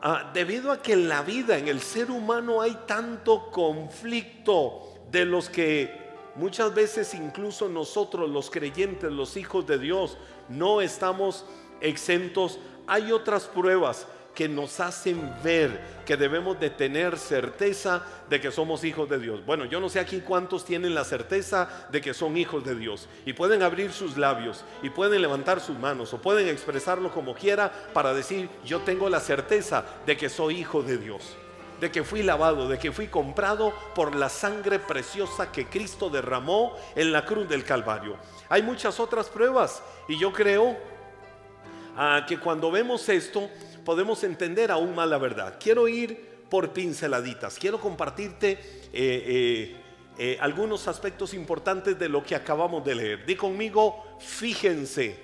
Ah, 0.00 0.30
debido 0.32 0.72
a 0.72 0.80
que 0.80 0.94
en 0.94 1.08
la 1.08 1.22
vida, 1.22 1.58
en 1.58 1.68
el 1.68 1.80
ser 1.80 2.10
humano 2.10 2.60
hay 2.60 2.76
tanto 2.86 3.50
conflicto 3.50 4.94
de 5.10 5.24
los 5.24 5.48
que 5.48 6.00
muchas 6.34 6.74
veces 6.74 7.14
incluso 7.14 7.68
nosotros 7.68 8.30
los 8.30 8.50
creyentes, 8.50 9.12
los 9.12 9.36
hijos 9.36 9.66
de 9.66 9.78
Dios, 9.78 10.16
no 10.48 10.80
estamos 10.80 11.44
exentos, 11.80 12.58
hay 12.86 13.12
otras 13.12 13.44
pruebas 13.44 14.06
que 14.34 14.48
nos 14.48 14.80
hacen 14.80 15.32
ver 15.42 16.02
que 16.06 16.16
debemos 16.16 16.58
de 16.58 16.70
tener 16.70 17.18
certeza 17.18 18.02
de 18.28 18.40
que 18.40 18.50
somos 18.50 18.84
hijos 18.84 19.08
de 19.08 19.18
Dios. 19.18 19.44
Bueno, 19.44 19.64
yo 19.64 19.80
no 19.80 19.88
sé 19.88 20.00
aquí 20.00 20.20
cuántos 20.20 20.64
tienen 20.64 20.94
la 20.94 21.04
certeza 21.04 21.86
de 21.90 22.00
que 22.00 22.14
son 22.14 22.36
hijos 22.36 22.64
de 22.64 22.74
Dios 22.74 23.08
y 23.26 23.32
pueden 23.32 23.62
abrir 23.62 23.92
sus 23.92 24.16
labios 24.16 24.64
y 24.82 24.90
pueden 24.90 25.22
levantar 25.22 25.60
sus 25.60 25.78
manos 25.78 26.12
o 26.14 26.20
pueden 26.20 26.48
expresarlo 26.48 27.10
como 27.12 27.34
quiera 27.34 27.72
para 27.92 28.14
decir, 28.14 28.48
yo 28.64 28.80
tengo 28.80 29.08
la 29.08 29.20
certeza 29.20 29.84
de 30.06 30.16
que 30.16 30.28
soy 30.28 30.60
hijo 30.60 30.82
de 30.82 30.98
Dios 30.98 31.36
de 31.82 31.90
que 31.90 32.04
fui 32.04 32.22
lavado, 32.22 32.68
de 32.68 32.78
que 32.78 32.92
fui 32.92 33.08
comprado 33.08 33.74
por 33.96 34.14
la 34.14 34.28
sangre 34.28 34.78
preciosa 34.78 35.50
que 35.50 35.66
Cristo 35.66 36.10
derramó 36.10 36.76
en 36.94 37.10
la 37.10 37.24
cruz 37.24 37.48
del 37.48 37.64
Calvario. 37.64 38.18
Hay 38.48 38.62
muchas 38.62 39.00
otras 39.00 39.28
pruebas 39.28 39.82
y 40.08 40.16
yo 40.16 40.32
creo 40.32 40.76
que 42.28 42.38
cuando 42.38 42.70
vemos 42.70 43.08
esto 43.08 43.50
podemos 43.84 44.22
entender 44.24 44.70
aún 44.70 44.94
más 44.94 45.08
la 45.08 45.18
verdad. 45.18 45.56
Quiero 45.60 45.88
ir 45.88 46.32
por 46.48 46.72
pinceladitas, 46.72 47.58
quiero 47.58 47.80
compartirte 47.80 48.52
eh, 48.52 48.58
eh, 48.92 49.76
eh, 50.18 50.38
algunos 50.40 50.86
aspectos 50.86 51.32
importantes 51.32 51.98
de 51.98 52.08
lo 52.08 52.22
que 52.22 52.34
acabamos 52.34 52.84
de 52.84 52.94
leer. 52.94 53.26
Di 53.26 53.36
conmigo, 53.36 54.18
fíjense. 54.20 55.16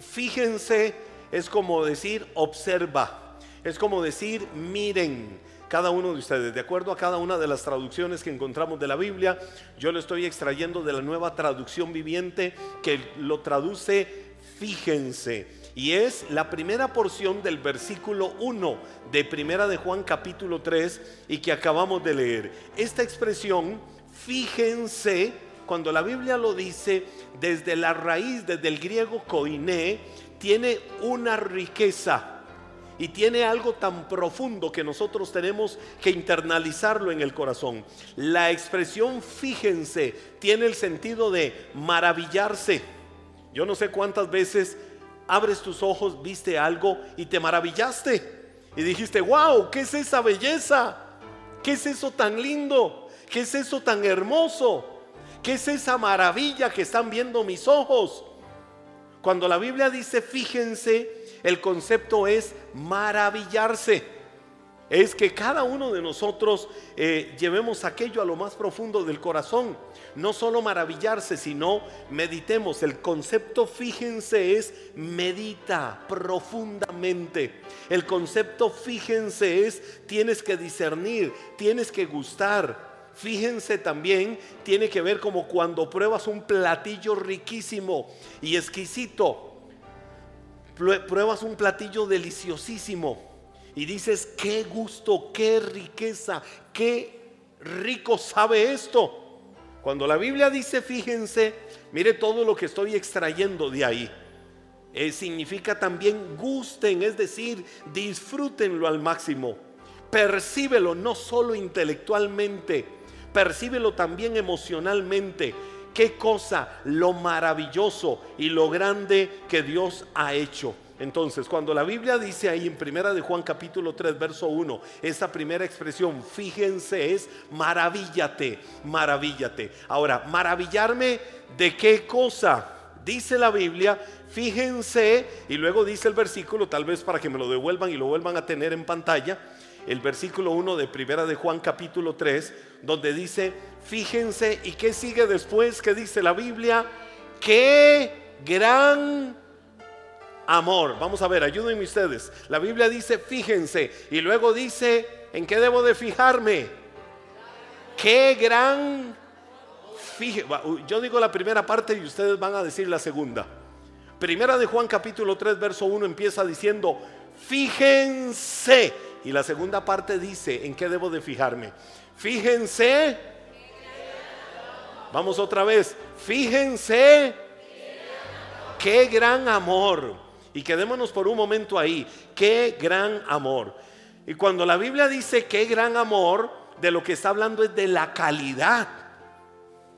fíjense 0.00 0.94
es 1.30 1.50
como 1.50 1.84
decir 1.84 2.26
observa, 2.34 3.36
es 3.62 3.78
como 3.78 4.02
decir 4.02 4.46
miren, 4.54 5.38
cada 5.68 5.90
uno 5.90 6.14
de 6.14 6.20
ustedes, 6.20 6.54
de 6.54 6.60
acuerdo 6.60 6.92
a 6.92 6.96
cada 6.96 7.18
una 7.18 7.36
de 7.36 7.46
las 7.46 7.62
traducciones 7.62 8.22
que 8.22 8.30
encontramos 8.30 8.80
de 8.80 8.88
la 8.88 8.96
Biblia, 8.96 9.38
yo 9.78 9.92
lo 9.92 9.98
estoy 9.98 10.24
extrayendo 10.24 10.82
de 10.82 10.94
la 10.94 11.02
nueva 11.02 11.34
traducción 11.34 11.92
viviente 11.92 12.54
que 12.82 12.98
lo 13.18 13.40
traduce 13.40 14.28
fíjense. 14.58 15.46
Y 15.74 15.92
es 15.92 16.26
la 16.30 16.50
primera 16.50 16.92
porción 16.92 17.42
del 17.42 17.58
versículo 17.58 18.34
1 18.40 18.78
de 19.12 19.24
Primera 19.24 19.68
de 19.68 19.76
Juan 19.76 20.02
capítulo 20.02 20.60
3 20.60 21.00
y 21.28 21.38
que 21.38 21.52
acabamos 21.52 22.02
de 22.02 22.14
leer. 22.14 22.52
Esta 22.76 23.02
expresión, 23.02 23.80
fíjense, 24.12 25.32
cuando 25.66 25.92
la 25.92 26.02
Biblia 26.02 26.36
lo 26.36 26.54
dice 26.54 27.04
desde 27.40 27.76
la 27.76 27.94
raíz, 27.94 28.46
desde 28.46 28.68
el 28.68 28.78
griego 28.78 29.22
koiné, 29.24 30.00
tiene 30.38 30.80
una 31.02 31.36
riqueza 31.36 32.38
y 32.98 33.08
tiene 33.08 33.44
algo 33.44 33.74
tan 33.74 34.08
profundo 34.08 34.72
que 34.72 34.82
nosotros 34.82 35.30
tenemos 35.32 35.78
que 36.00 36.10
internalizarlo 36.10 37.12
en 37.12 37.20
el 37.20 37.32
corazón. 37.32 37.84
La 38.16 38.50
expresión 38.50 39.22
fíjense 39.22 40.14
tiene 40.40 40.66
el 40.66 40.74
sentido 40.74 41.30
de 41.30 41.68
maravillarse. 41.74 42.82
Yo 43.54 43.64
no 43.64 43.74
sé 43.74 43.90
cuántas 43.90 44.30
veces 44.30 44.76
abres 45.28 45.60
tus 45.60 45.82
ojos, 45.82 46.20
viste 46.22 46.58
algo 46.58 46.98
y 47.16 47.26
te 47.26 47.38
maravillaste. 47.38 48.38
Y 48.74 48.82
dijiste, 48.82 49.20
wow, 49.20 49.70
¿qué 49.70 49.80
es 49.80 49.94
esa 49.94 50.20
belleza? 50.22 50.96
¿Qué 51.62 51.72
es 51.72 51.86
eso 51.86 52.10
tan 52.10 52.40
lindo? 52.40 53.08
¿Qué 53.30 53.40
es 53.40 53.54
eso 53.54 53.80
tan 53.80 54.04
hermoso? 54.04 55.02
¿Qué 55.42 55.54
es 55.54 55.68
esa 55.68 55.98
maravilla 55.98 56.70
que 56.70 56.82
están 56.82 57.10
viendo 57.10 57.44
mis 57.44 57.68
ojos? 57.68 58.24
Cuando 59.20 59.48
la 59.48 59.58
Biblia 59.58 59.90
dice, 59.90 60.22
fíjense, 60.22 61.40
el 61.42 61.60
concepto 61.60 62.26
es 62.26 62.54
maravillarse. 62.74 64.04
Es 64.90 65.14
que 65.14 65.34
cada 65.34 65.64
uno 65.64 65.92
de 65.92 66.00
nosotros 66.00 66.68
eh, 66.96 67.36
llevemos 67.38 67.84
aquello 67.84 68.22
a 68.22 68.24
lo 68.24 68.36
más 68.36 68.54
profundo 68.54 69.04
del 69.04 69.20
corazón. 69.20 69.76
No 70.14 70.32
solo 70.32 70.62
maravillarse, 70.62 71.36
sino 71.36 71.82
meditemos. 72.10 72.82
El 72.82 73.00
concepto, 73.00 73.66
fíjense, 73.66 74.56
es 74.56 74.72
medita 74.94 76.04
profundamente. 76.08 77.62
El 77.88 78.06
concepto, 78.06 78.70
fíjense, 78.70 79.66
es 79.66 80.06
tienes 80.06 80.42
que 80.42 80.56
discernir, 80.56 81.32
tienes 81.56 81.92
que 81.92 82.06
gustar. 82.06 82.88
Fíjense 83.14 83.78
también, 83.78 84.38
tiene 84.62 84.88
que 84.88 85.02
ver 85.02 85.18
como 85.18 85.48
cuando 85.48 85.90
pruebas 85.90 86.28
un 86.28 86.42
platillo 86.42 87.16
riquísimo 87.16 88.08
y 88.40 88.56
exquisito 88.56 89.48
pruebas 90.78 91.42
un 91.42 91.56
platillo 91.56 92.06
deliciosísimo 92.06 93.20
y 93.74 93.84
dices, 93.84 94.26
qué 94.36 94.64
gusto, 94.64 95.30
qué 95.32 95.60
riqueza, 95.60 96.42
qué 96.72 97.32
rico 97.60 98.16
sabe 98.16 98.72
esto. 98.72 99.27
Cuando 99.82 100.06
la 100.06 100.16
Biblia 100.16 100.50
dice, 100.50 100.82
fíjense, 100.82 101.54
mire 101.92 102.14
todo 102.14 102.44
lo 102.44 102.54
que 102.54 102.66
estoy 102.66 102.94
extrayendo 102.94 103.70
de 103.70 103.84
ahí. 103.84 104.10
Eh, 104.92 105.12
significa 105.12 105.78
también 105.78 106.36
gusten, 106.36 107.02
es 107.02 107.16
decir, 107.16 107.64
disfrútenlo 107.92 108.86
al 108.88 108.98
máximo. 108.98 109.56
Percíbelo 110.10 110.94
no 110.94 111.14
solo 111.14 111.54
intelectualmente, 111.54 112.84
percíbelo 113.32 113.94
también 113.94 114.36
emocionalmente 114.36 115.54
qué 115.92 116.14
cosa, 116.16 116.80
lo 116.84 117.12
maravilloso 117.12 118.22
y 118.38 118.48
lo 118.48 118.70
grande 118.70 119.42
que 119.48 119.62
Dios 119.62 120.06
ha 120.14 120.32
hecho. 120.34 120.74
Entonces, 120.98 121.48
cuando 121.48 121.72
la 121.72 121.84
Biblia 121.84 122.18
dice 122.18 122.48
ahí 122.48 122.66
en 122.66 122.76
Primera 122.76 123.14
de 123.14 123.20
Juan 123.20 123.42
capítulo 123.42 123.94
3 123.94 124.18
verso 124.18 124.48
1, 124.48 124.80
esa 125.00 125.30
primera 125.30 125.64
expresión, 125.64 126.24
fíjense, 126.24 127.14
es 127.14 127.28
maravíllate, 127.50 128.58
maravíllate. 128.84 129.70
Ahora, 129.86 130.24
maravillarme 130.26 131.20
de 131.56 131.76
qué 131.76 132.06
cosa? 132.06 132.74
Dice 133.04 133.38
la 133.38 133.50
Biblia, 133.50 133.98
fíjense, 134.28 135.26
y 135.48 135.56
luego 135.56 135.84
dice 135.84 136.08
el 136.08 136.14
versículo, 136.14 136.68
tal 136.68 136.84
vez 136.84 137.02
para 137.02 137.20
que 137.20 137.30
me 137.30 137.38
lo 137.38 137.48
devuelvan 137.48 137.90
y 137.90 137.96
lo 137.96 138.06
vuelvan 138.06 138.36
a 138.36 138.44
tener 138.44 138.72
en 138.72 138.84
pantalla, 138.84 139.38
el 139.86 140.00
versículo 140.00 140.50
1 140.50 140.76
de 140.76 140.88
Primera 140.88 141.24
de 141.24 141.36
Juan 141.36 141.60
capítulo 141.60 142.16
3, 142.16 142.52
donde 142.82 143.14
dice, 143.14 143.52
fíjense, 143.84 144.60
¿y 144.64 144.72
qué 144.72 144.92
sigue 144.92 145.26
después? 145.26 145.80
¿Qué 145.80 145.94
dice 145.94 146.22
la 146.22 146.32
Biblia? 146.32 146.84
¡Qué 147.40 148.34
gran 148.44 149.47
amor! 150.48 150.98
Vamos 150.98 151.22
a 151.22 151.28
ver, 151.28 151.44
ayúdenme 151.44 151.84
ustedes. 151.84 152.32
La 152.48 152.58
Biblia 152.58 152.88
dice, 152.88 153.18
fíjense, 153.18 153.92
y 154.10 154.20
luego 154.20 154.52
dice, 154.52 155.06
¿en 155.32 155.46
qué 155.46 155.60
debo 155.60 155.82
de 155.82 155.94
fijarme? 155.94 156.66
¡Qué 157.96 158.36
gran... 158.40 159.16
Yo 160.88 161.00
digo 161.00 161.20
la 161.20 161.30
primera 161.30 161.64
parte 161.64 161.94
y 161.94 162.04
ustedes 162.04 162.36
van 162.36 162.54
a 162.56 162.64
decir 162.64 162.88
la 162.88 162.98
segunda. 162.98 163.46
Primera 164.18 164.58
de 164.58 164.66
Juan 164.66 164.88
capítulo 164.88 165.36
3, 165.36 165.60
verso 165.60 165.84
1 165.84 166.04
empieza 166.04 166.44
diciendo, 166.44 166.98
fíjense 167.46 168.92
y 169.24 169.32
la 169.32 169.42
segunda 169.42 169.84
parte 169.84 170.18
dice, 170.18 170.64
¿en 170.66 170.74
qué 170.74 170.88
debo 170.88 171.10
de 171.10 171.20
fijarme? 171.20 171.72
Fíjense. 172.16 173.18
Vamos 175.12 175.38
otra 175.38 175.64
vez. 175.64 175.96
Fíjense. 176.16 177.34
Qué 178.78 179.06
gran 179.06 179.48
amor. 179.48 180.27
Y 180.54 180.62
quedémonos 180.62 181.12
por 181.12 181.28
un 181.28 181.36
momento 181.36 181.78
ahí. 181.78 182.06
Qué 182.34 182.76
gran 182.80 183.22
amor. 183.28 183.74
Y 184.26 184.34
cuando 184.34 184.66
la 184.66 184.76
Biblia 184.76 185.08
dice 185.08 185.46
qué 185.46 185.64
gran 185.64 185.96
amor, 185.96 186.50
de 186.80 186.90
lo 186.90 187.02
que 187.02 187.14
está 187.14 187.30
hablando 187.30 187.62
es 187.62 187.74
de 187.74 187.88
la 187.88 188.12
calidad 188.12 188.88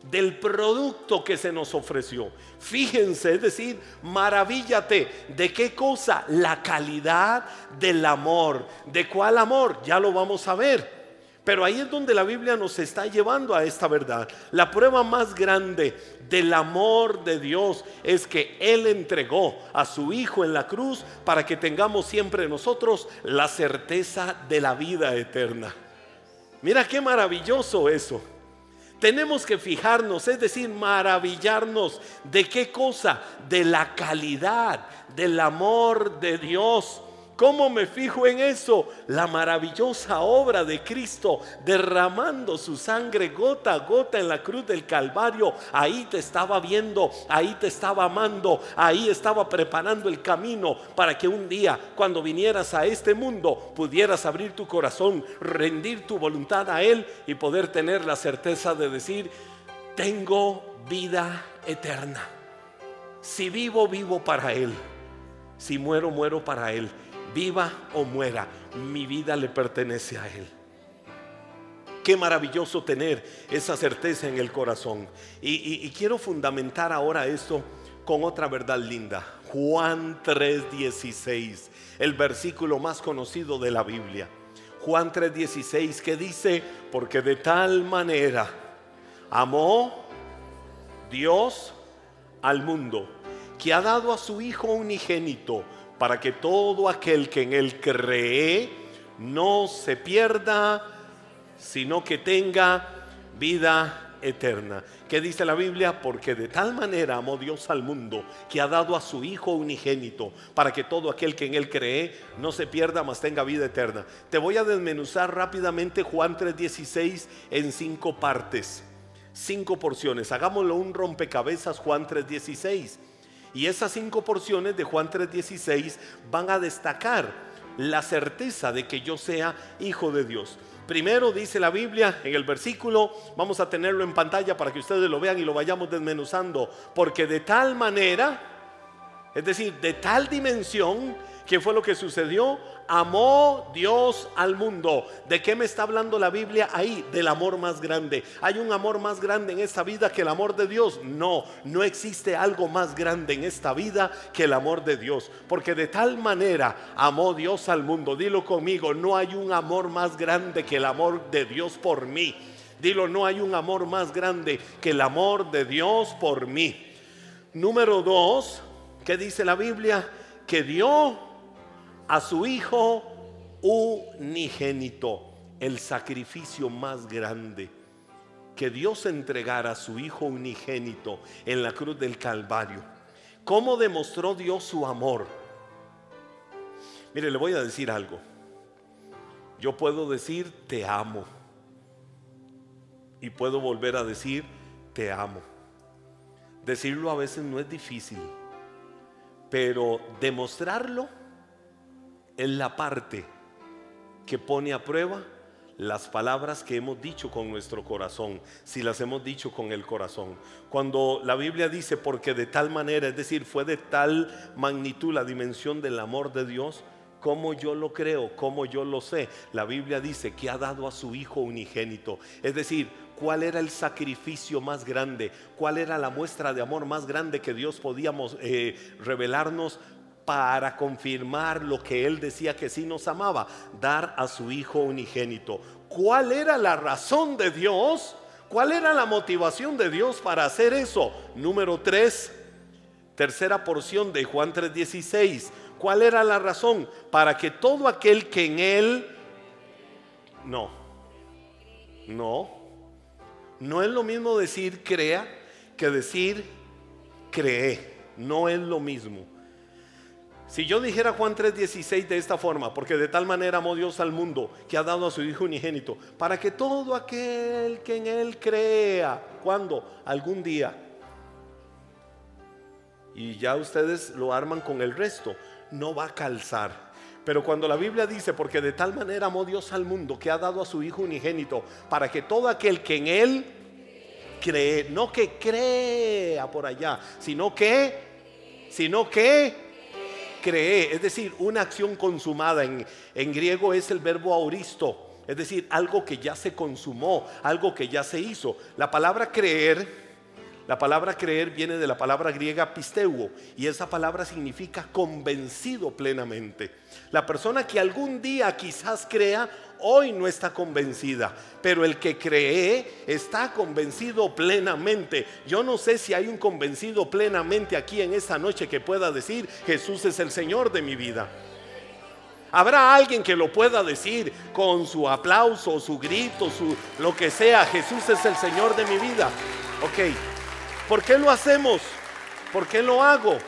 del 0.03 0.39
producto 0.39 1.23
que 1.23 1.37
se 1.37 1.53
nos 1.53 1.75
ofreció. 1.75 2.31
Fíjense, 2.59 3.35
es 3.35 3.43
decir, 3.43 3.81
maravíllate. 4.03 5.27
¿De 5.29 5.53
qué 5.53 5.75
cosa? 5.75 6.25
La 6.29 6.63
calidad 6.63 7.45
del 7.79 8.05
amor. 8.05 8.67
¿De 8.87 9.09
cuál 9.09 9.37
amor? 9.39 9.83
Ya 9.85 10.01
lo 10.01 10.13
vamos 10.13 10.49
a 10.49 10.55
ver. 10.55 11.00
Pero 11.45 11.65
ahí 11.65 11.81
es 11.81 11.91
donde 11.91 12.15
la 12.15 12.23
Biblia 12.23 12.57
nos 12.57 12.79
está 12.79 13.07
llevando 13.07 13.55
a 13.55 13.65
esta 13.65 13.89
verdad. 13.89 14.29
La 14.51 14.71
prueba 14.71 15.03
más 15.03 15.35
grande 15.35 15.97
del 16.29 16.53
amor 16.53 17.25
de 17.25 17.41
Dios 17.41 17.85
es 18.03 18.27
que 18.27 18.57
Él 18.61 18.87
entregó 18.87 19.59
a 19.73 19.87
su 19.87 20.13
Hijo 20.13 20.45
en 20.45 20.53
la 20.53 20.67
cruz 20.67 21.03
para 21.25 21.47
que 21.47 21.57
tengamos 21.57 22.07
siempre 22.07 22.47
nosotros 22.47 23.09
la 23.25 23.49
certeza 23.49 24.37
de 24.49 24.61
la 24.61 24.75
vida 24.75 25.15
eterna. 25.17 25.75
Mira 26.61 26.87
qué 26.87 27.01
maravilloso 27.01 27.89
eso. 27.89 28.21
Tenemos 29.01 29.47
que 29.47 29.57
fijarnos, 29.57 30.29
es 30.29 30.39
decir, 30.39 30.69
maravillarnos 30.69 32.03
de 32.25 32.47
qué 32.47 32.71
cosa, 32.71 33.23
de 33.49 33.65
la 33.65 33.95
calidad, 33.95 34.87
del 35.17 35.41
amor 35.41 36.21
de 36.21 36.37
Dios 36.37 37.01
¿Cómo 37.41 37.71
me 37.71 37.87
fijo 37.87 38.27
en 38.27 38.39
eso? 38.39 38.87
La 39.07 39.27
maravillosa 39.27 40.21
obra 40.21 40.63
de 40.63 40.83
Cristo 40.83 41.41
derramando 41.65 42.59
su 42.59 42.77
sangre 42.77 43.31
gota 43.31 43.73
a 43.73 43.79
gota 43.79 44.19
en 44.19 44.29
la 44.29 44.43
cruz 44.43 44.67
del 44.67 44.85
Calvario. 44.85 45.55
Ahí 45.73 46.07
te 46.11 46.19
estaba 46.19 46.61
viendo, 46.61 47.11
ahí 47.31 47.57
te 47.59 47.69
estaba 47.69 48.05
amando, 48.05 48.61
ahí 48.77 49.09
estaba 49.09 49.49
preparando 49.49 50.11
el 50.11 50.21
camino 50.21 50.77
para 50.95 51.17
que 51.17 51.29
un 51.29 51.49
día 51.49 51.81
cuando 51.97 52.23
vinieras 52.23 52.75
a 52.75 52.85
este 52.85 53.15
mundo 53.15 53.73
pudieras 53.75 54.27
abrir 54.27 54.53
tu 54.53 54.67
corazón, 54.67 55.25
rendir 55.41 56.07
tu 56.07 56.19
voluntad 56.19 56.69
a 56.69 56.83
Él 56.83 57.07
y 57.27 57.37
poder 57.37 57.69
tener 57.69 58.05
la 58.05 58.17
certeza 58.17 58.75
de 58.75 58.91
decir, 58.91 59.31
tengo 59.97 60.77
vida 60.91 61.43
eterna. 61.67 62.21
Si 63.23 63.49
vivo, 63.49 63.89
vivo 63.89 64.23
para 64.23 64.53
Él. 64.53 64.75
Si 65.57 65.79
muero, 65.79 66.11
muero 66.11 66.45
para 66.45 66.75
Él 66.75 66.91
viva 67.35 67.73
o 67.95 68.05
muera, 68.05 68.49
mi 68.75 69.07
vida 69.07 69.37
le 69.37 69.49
pertenece 69.49 70.19
a 70.19 70.29
Él. 70.29 70.47
Qué 72.03 72.17
maravilloso 72.17 72.83
tener 72.83 73.25
esa 73.51 73.77
certeza 73.77 74.27
en 74.27 74.39
el 74.39 74.51
corazón. 74.51 75.07
Y, 75.43 75.89
quiero 75.91 76.17
fundamentar 76.17 76.93
ahora 76.93 77.27
esto 77.27 77.63
con 78.05 78.25
otra 78.25 78.49
verdad 78.49 78.79
linda. 78.79 79.25
Juan 79.53 80.23
3:16, 80.23 81.71
el 81.99 82.15
versículo 82.15 82.79
más 82.79 83.03
conocido 83.03 83.59
de 83.59 83.71
la 83.71 83.83
Biblia. 83.83 84.29
Juan 84.81 85.13
3:16 85.13 86.01
que 86.01 86.17
dice, 86.17 86.63
porque 86.91 87.21
de 87.21 87.37
tal 87.37 87.85
manera 87.85 88.49
amó 89.31 90.07
Dios 91.11 91.75
al 92.41 92.63
mundo, 92.63 93.09
que 93.59 93.75
ha 93.75 93.83
dado 93.83 94.13
a 94.13 94.19
su 94.19 94.41
Hijo 94.41 94.69
unigénito 94.69 95.65
para 96.01 96.19
que 96.19 96.33
todo 96.33 96.89
aquel 96.89 97.29
que 97.29 97.43
en 97.43 97.53
él 97.53 97.79
cree 97.79 98.71
no 99.19 99.69
se 99.69 99.99
pierda, 99.99 100.83
sino 101.59 102.03
que 102.03 102.17
tenga 102.17 102.89
vida 103.39 104.17
eterna. 104.23 104.83
¿Qué 105.11 105.21
dice 105.21 105.45
la 105.45 105.55
Biblia? 105.55 106.01
Porque 106.01 106.35
de 106.35 106.49
tal 106.49 106.73
manera 106.73 107.17
amó 107.17 107.37
Dios 107.37 107.69
al 107.69 107.83
mundo 107.83 108.25
que 108.49 108.63
ha 108.63 108.67
dado 108.67 108.97
a 108.97 109.03
su 109.03 109.25
Hijo 109.25 109.53
unigénito 109.53 110.33
para 110.55 110.73
que 110.73 110.85
todo 110.85 111.11
aquel 111.11 111.37
que 111.37 111.45
en 111.45 111.55
él 111.55 111.69
cree 111.69 112.19
no 112.39 112.51
se 112.51 112.67
pierda, 112.67 113.03
mas 113.03 113.21
tenga 113.21 113.45
vida 113.45 113.67
eterna. 113.67 114.07
Te 114.31 114.39
voy 114.39 114.57
a 114.57 114.65
desmenuzar 114.65 115.37
rápidamente 115.37 116.03
Juan 116.03 116.39
3:16 116.39 117.29
en 117.51 117.73
cinco 117.73 118.19
partes, 118.19 118.83
cinco 119.35 119.79
porciones. 119.79 120.33
Hagámoslo 120.33 120.77
un 120.77 120.95
rompecabezas 120.95 121.79
Juan 121.79 122.07
3:16. 122.07 123.10
Y 123.53 123.67
esas 123.67 123.93
cinco 123.93 124.23
porciones 124.23 124.77
de 124.77 124.85
Juan 124.85 125.11
3:16 125.11 125.99
van 126.31 126.51
a 126.51 126.59
destacar 126.59 127.51
la 127.77 128.03
certeza 128.03 128.73
de 128.73 128.87
que 128.87 129.01
yo 129.01 129.17
sea 129.17 129.55
hijo 129.79 130.13
de 130.13 130.25
Dios. 130.25 130.59
Primero 130.87 131.33
dice 131.33 131.61
la 131.61 131.71
Biblia 131.71 132.21
en 132.25 132.35
el 132.35 132.45
versículo, 132.45 133.13
vamos 133.37 133.61
a 133.61 133.71
tenerlo 133.71 134.03
en 134.03 134.13
pantalla 134.13 134.57
para 134.57 134.73
que 134.73 134.81
ustedes 134.81 135.09
lo 135.09 135.21
vean 135.21 135.39
y 135.39 135.45
lo 135.45 135.55
vayamos 135.55 135.89
desmenuzando, 135.89 136.69
porque 136.95 137.27
de 137.27 137.41
tal 137.41 137.77
manera, 137.77 138.41
es 139.35 139.45
decir, 139.45 139.75
de 139.81 139.95
tal 139.95 140.29
dimensión, 140.29 141.17
¿qué 141.51 141.59
fue 141.59 141.75
lo 141.75 141.83
que 141.83 141.97
sucedió? 141.97 142.61
amó 142.87 143.71
Dios 143.73 144.29
al 144.37 144.57
mundo. 144.57 145.05
¿De 145.29 145.43
qué 145.43 145.55
me 145.55 145.65
está 145.65 145.83
hablando 145.83 146.17
la 146.17 146.31
Biblia 146.31 146.69
ahí? 146.73 147.05
Del 147.13 147.27
amor 147.27 147.57
más 147.57 147.81
grande. 147.81 148.23
¿Hay 148.41 148.59
un 148.59 148.73
amor 148.73 149.01
más 149.01 149.21
grande 149.21 149.53
en 149.53 149.59
esta 149.59 149.83
vida 149.85 150.13
que 150.13 150.23
el 150.23 150.29
amor 150.29 150.57
de 150.57 150.67
Dios? 150.67 151.01
No, 151.05 151.45
no 151.65 151.85
existe 151.85 152.35
algo 152.35 152.67
más 152.67 152.97
grande 152.97 153.35
en 153.35 153.45
esta 153.45 153.75
vida 153.75 154.11
que 154.33 154.45
el 154.45 154.53
amor 154.53 154.85
de 154.85 154.97
Dios. 154.97 155.31
Porque 155.49 155.77
de 155.77 155.87
tal 155.87 156.19
manera 156.19 156.93
amó 156.97 157.33
Dios 157.33 157.69
al 157.69 157.85
mundo. 157.85 158.17
Dilo 158.17 158.45
conmigo, 158.45 158.93
no 158.93 159.17
hay 159.17 159.37
un 159.37 159.53
amor 159.53 159.89
más 159.89 160.17
grande 160.17 160.65
que 160.65 160.77
el 160.77 160.85
amor 160.85 161.31
de 161.31 161.45
Dios 161.45 161.79
por 161.79 162.07
mí. 162.07 162.35
Dilo, 162.81 163.07
no 163.07 163.25
hay 163.25 163.41
un 163.41 163.55
amor 163.55 163.87
más 163.87 164.13
grande 164.13 164.59
que 164.81 164.91
el 164.91 165.01
amor 165.01 165.53
de 165.53 165.65
Dios 165.65 166.09
por 166.21 166.49
mí. 166.49 166.87
Número 167.55 168.03
dos, 168.03 168.63
¿qué 169.05 169.17
dice 169.17 169.45
la 169.45 169.55
Biblia? 169.55 170.09
Que 170.45 170.65
dio 170.65 171.30
a 172.11 172.21
su 172.21 172.45
Hijo 172.45 173.05
unigénito, 173.63 175.33
el 175.61 175.79
sacrificio 175.79 176.69
más 176.69 177.07
grande 177.07 177.71
que 178.57 178.69
Dios 178.69 179.07
entregara 179.07 179.71
a 179.71 179.75
su 179.77 179.97
Hijo 180.01 180.25
unigénito 180.25 181.21
en 181.47 181.63
la 181.63 181.71
cruz 181.71 182.01
del 182.01 182.19
Calvario. 182.19 182.83
¿Cómo 183.45 183.77
demostró 183.77 184.35
Dios 184.35 184.65
su 184.65 184.85
amor? 184.85 185.25
Mire, 187.15 187.31
le 187.31 187.39
voy 187.39 187.53
a 187.53 187.63
decir 187.63 187.93
algo. 187.93 188.19
Yo 189.61 189.77
puedo 189.77 190.11
decir 190.11 190.53
te 190.67 190.85
amo. 190.85 191.25
Y 193.21 193.31
puedo 193.31 193.61
volver 193.61 193.95
a 193.95 194.03
decir 194.03 194.45
te 194.95 195.13
amo. 195.13 195.43
Decirlo 196.65 197.09
a 197.09 197.15
veces 197.15 197.45
no 197.45 197.61
es 197.61 197.71
difícil, 197.71 198.19
pero 199.49 200.01
demostrarlo 200.21 201.20
es 202.41 202.49
la 202.49 202.75
parte 202.75 203.25
que 204.25 204.39
pone 204.39 204.73
a 204.73 204.83
prueba 204.83 205.23
las 205.77 206.09
palabras 206.09 206.63
que 206.63 206.77
hemos 206.77 207.01
dicho 207.01 207.31
con 207.31 207.51
nuestro 207.51 207.85
corazón, 207.85 208.41
si 208.65 208.83
las 208.83 209.01
hemos 209.01 209.25
dicho 209.25 209.51
con 209.51 209.73
el 209.73 209.85
corazón. 209.85 210.37
Cuando 210.69 211.21
la 211.25 211.37
Biblia 211.37 211.69
dice, 211.69 211.97
porque 211.97 212.35
de 212.35 212.47
tal 212.47 212.71
manera, 212.71 213.09
es 213.09 213.17
decir, 213.17 213.45
fue 213.45 213.65
de 213.65 213.77
tal 213.77 214.53
magnitud 214.57 215.13
la 215.13 215.25
dimensión 215.25 215.81
del 215.81 215.99
amor 215.99 216.33
de 216.33 216.47
Dios, 216.47 216.85
como 217.21 217.53
yo 217.53 217.75
lo 217.75 217.93
creo, 217.93 218.35
como 218.37 218.65
yo 218.67 218.85
lo 218.85 219.01
sé. 219.01 219.29
La 219.53 219.65
Biblia 219.65 220.01
dice 220.01 220.35
que 220.35 220.49
ha 220.49 220.59
dado 220.59 220.87
a 220.87 220.93
su 220.93 221.15
Hijo 221.15 221.41
unigénito. 221.41 222.19
Es 222.43 222.55
decir, 222.55 222.89
cuál 223.17 223.43
era 223.43 223.61
el 223.61 223.69
sacrificio 223.69 224.61
más 224.63 224.85
grande, 224.85 225.31
cuál 225.57 225.77
era 225.77 225.99
la 225.99 226.09
muestra 226.09 226.55
de 226.55 226.63
amor 226.63 226.87
más 226.87 227.07
grande 227.07 227.41
que 227.41 227.55
Dios 227.55 227.81
podíamos 227.81 228.37
eh, 228.41 228.77
revelarnos 228.99 229.79
para 230.31 230.77
confirmar 230.77 231.61
lo 231.61 231.83
que 231.83 232.07
él 232.07 232.21
decía 232.21 232.55
que 232.55 232.69
sí 232.69 232.87
nos 232.87 233.09
amaba, 233.09 233.49
dar 233.81 234.15
a 234.17 234.29
su 234.29 234.53
Hijo 234.53 234.79
unigénito. 234.79 235.61
¿Cuál 235.89 236.31
era 236.31 236.57
la 236.57 236.77
razón 236.77 237.37
de 237.37 237.51
Dios? 237.51 238.15
¿Cuál 238.49 238.71
era 238.71 238.95
la 238.95 239.07
motivación 239.07 239.77
de 239.77 239.91
Dios 239.91 240.21
para 240.21 240.45
hacer 240.45 240.73
eso? 240.73 241.13
Número 241.35 241.81
3, 241.81 242.33
tercera 243.17 243.65
porción 243.65 244.13
de 244.13 244.23
Juan 244.23 244.53
3:16. 244.53 245.51
¿Cuál 245.81 246.03
era 246.03 246.23
la 246.23 246.39
razón? 246.39 246.89
Para 247.11 247.37
que 247.37 247.51
todo 247.51 247.89
aquel 247.89 248.31
que 248.31 248.45
en 248.45 248.59
él... 248.61 249.17
No, 250.45 250.71
no, 252.07 252.51
no 253.59 253.83
es 253.83 253.89
lo 253.89 254.05
mismo 254.05 254.39
decir 254.39 254.85
crea 254.85 255.27
que 255.77 255.91
decir 255.91 256.45
cree. 257.33 257.99
No 258.17 258.49
es 258.49 258.61
lo 258.61 258.79
mismo. 258.79 259.30
Si 260.51 260.67
yo 260.67 260.81
dijera 260.81 261.13
Juan 261.13 261.37
3:16 261.37 262.09
de 262.09 262.17
esta 262.17 262.37
forma, 262.37 262.75
porque 262.75 262.97
de 262.97 263.07
tal 263.07 263.25
manera 263.25 263.59
amó 263.59 263.77
Dios 263.77 264.01
al 264.01 264.11
mundo 264.11 264.51
que 264.69 264.77
ha 264.77 264.83
dado 264.83 265.07
a 265.07 265.11
su 265.13 265.23
Hijo 265.23 265.45
unigénito, 265.45 265.97
para 266.19 266.41
que 266.41 266.51
todo 266.51 266.97
aquel 266.97 267.79
que 267.85 267.97
en 267.97 268.09
Él 268.09 268.37
crea, 268.37 269.23
cuando 269.45 270.03
algún 270.05 270.43
día, 270.43 270.75
y 273.15 273.39
ya 273.39 273.55
ustedes 273.55 274.11
lo 274.17 274.35
arman 274.35 274.61
con 274.61 274.83
el 274.83 274.97
resto, 274.97 275.37
no 275.71 275.95
va 275.95 276.07
a 276.07 276.15
calzar. 276.17 276.91
Pero 277.25 277.45
cuando 277.45 277.69
la 277.69 277.77
Biblia 277.77 278.09
dice, 278.09 278.33
porque 278.33 278.61
de 278.61 278.73
tal 278.73 278.93
manera 278.93 279.27
amó 279.27 279.45
Dios 279.45 279.73
al 279.73 279.85
mundo 279.85 280.19
que 280.19 280.33
ha 280.33 280.39
dado 280.39 280.61
a 280.61 280.67
su 280.67 280.83
Hijo 280.83 281.03
unigénito, 281.03 281.63
para 281.89 282.11
que 282.11 282.23
todo 282.23 282.49
aquel 282.49 282.83
que 282.83 282.97
en 282.97 283.07
Él 283.07 283.45
cree, 284.41 284.89
no 284.91 285.13
que 285.13 285.39
crea 285.39 286.51
por 286.51 286.67
allá, 286.67 286.99
sino 287.21 287.55
que, 287.55 288.67
sino 288.69 289.09
que 289.09 289.70
cree, 290.41 290.95
es 290.95 291.03
decir, 291.03 291.35
una 291.39 291.63
acción 291.63 291.97
consumada. 291.97 292.65
En, 292.65 292.87
en 293.15 293.33
griego 293.33 293.73
es 293.75 293.91
el 293.91 293.99
verbo 293.99 294.35
auristo, 294.35 295.11
es 295.27 295.37
decir, 295.37 295.67
algo 295.71 296.05
que 296.05 296.19
ya 296.19 296.35
se 296.35 296.55
consumó, 296.55 297.27
algo 297.43 297.75
que 297.75 297.89
ya 297.89 298.03
se 298.03 298.21
hizo. 298.21 298.57
La 298.77 298.91
palabra 298.91 299.31
creer 299.31 300.00
la 300.71 300.79
palabra 300.79 301.17
creer 301.17 301.51
viene 301.51 301.79
de 301.79 301.87
la 301.89 301.99
palabra 301.99 302.31
griega 302.31 302.73
pisteuo 302.73 303.31
y 303.57 303.67
esa 303.67 303.91
palabra 303.91 304.25
significa 304.25 304.87
convencido 304.93 305.91
plenamente. 305.91 306.71
La 307.11 307.27
persona 307.27 307.67
que 307.67 307.81
algún 307.81 308.23
día 308.23 308.57
quizás 308.57 309.05
crea, 309.11 309.51
hoy 309.81 310.13
no 310.13 310.29
está 310.29 310.55
convencida, 310.55 311.35
pero 311.61 311.85
el 311.85 311.99
que 311.99 312.17
cree 312.17 313.03
está 313.09 313.53
convencido 313.53 314.33
plenamente. 314.33 315.27
Yo 315.45 315.65
no 315.65 315.77
sé 315.77 315.99
si 315.99 316.15
hay 316.15 316.29
un 316.29 316.39
convencido 316.39 317.11
plenamente 317.11 317.77
aquí 317.77 318.01
en 318.01 318.15
esta 318.15 318.39
noche 318.39 318.69
que 318.69 318.79
pueda 318.79 319.11
decir, 319.11 319.49
Jesús 319.67 320.05
es 320.05 320.21
el 320.21 320.31
Señor 320.31 320.71
de 320.71 320.83
mi 320.83 320.95
vida. 320.95 321.29
Habrá 322.53 322.95
alguien 322.95 323.25
que 323.25 323.35
lo 323.35 323.53
pueda 323.53 323.83
decir 323.83 324.33
con 324.53 324.87
su 324.87 325.09
aplauso, 325.09 325.81
su 325.81 325.99
grito, 325.99 326.49
su 326.49 326.77
lo 327.01 327.17
que 327.17 327.29
sea, 327.29 327.67
Jesús 327.67 328.09
es 328.09 328.25
el 328.25 328.37
Señor 328.37 328.77
de 328.77 328.85
mi 328.85 328.99
vida. 328.99 329.29
Ok, 329.83 330.15
¿Por 330.91 331.05
qué 331.05 331.17
lo 331.17 331.31
hacemos? 331.31 331.81
¿Por 332.53 332.67
qué 332.67 332.83
lo 332.83 333.01
hago? 333.01 333.39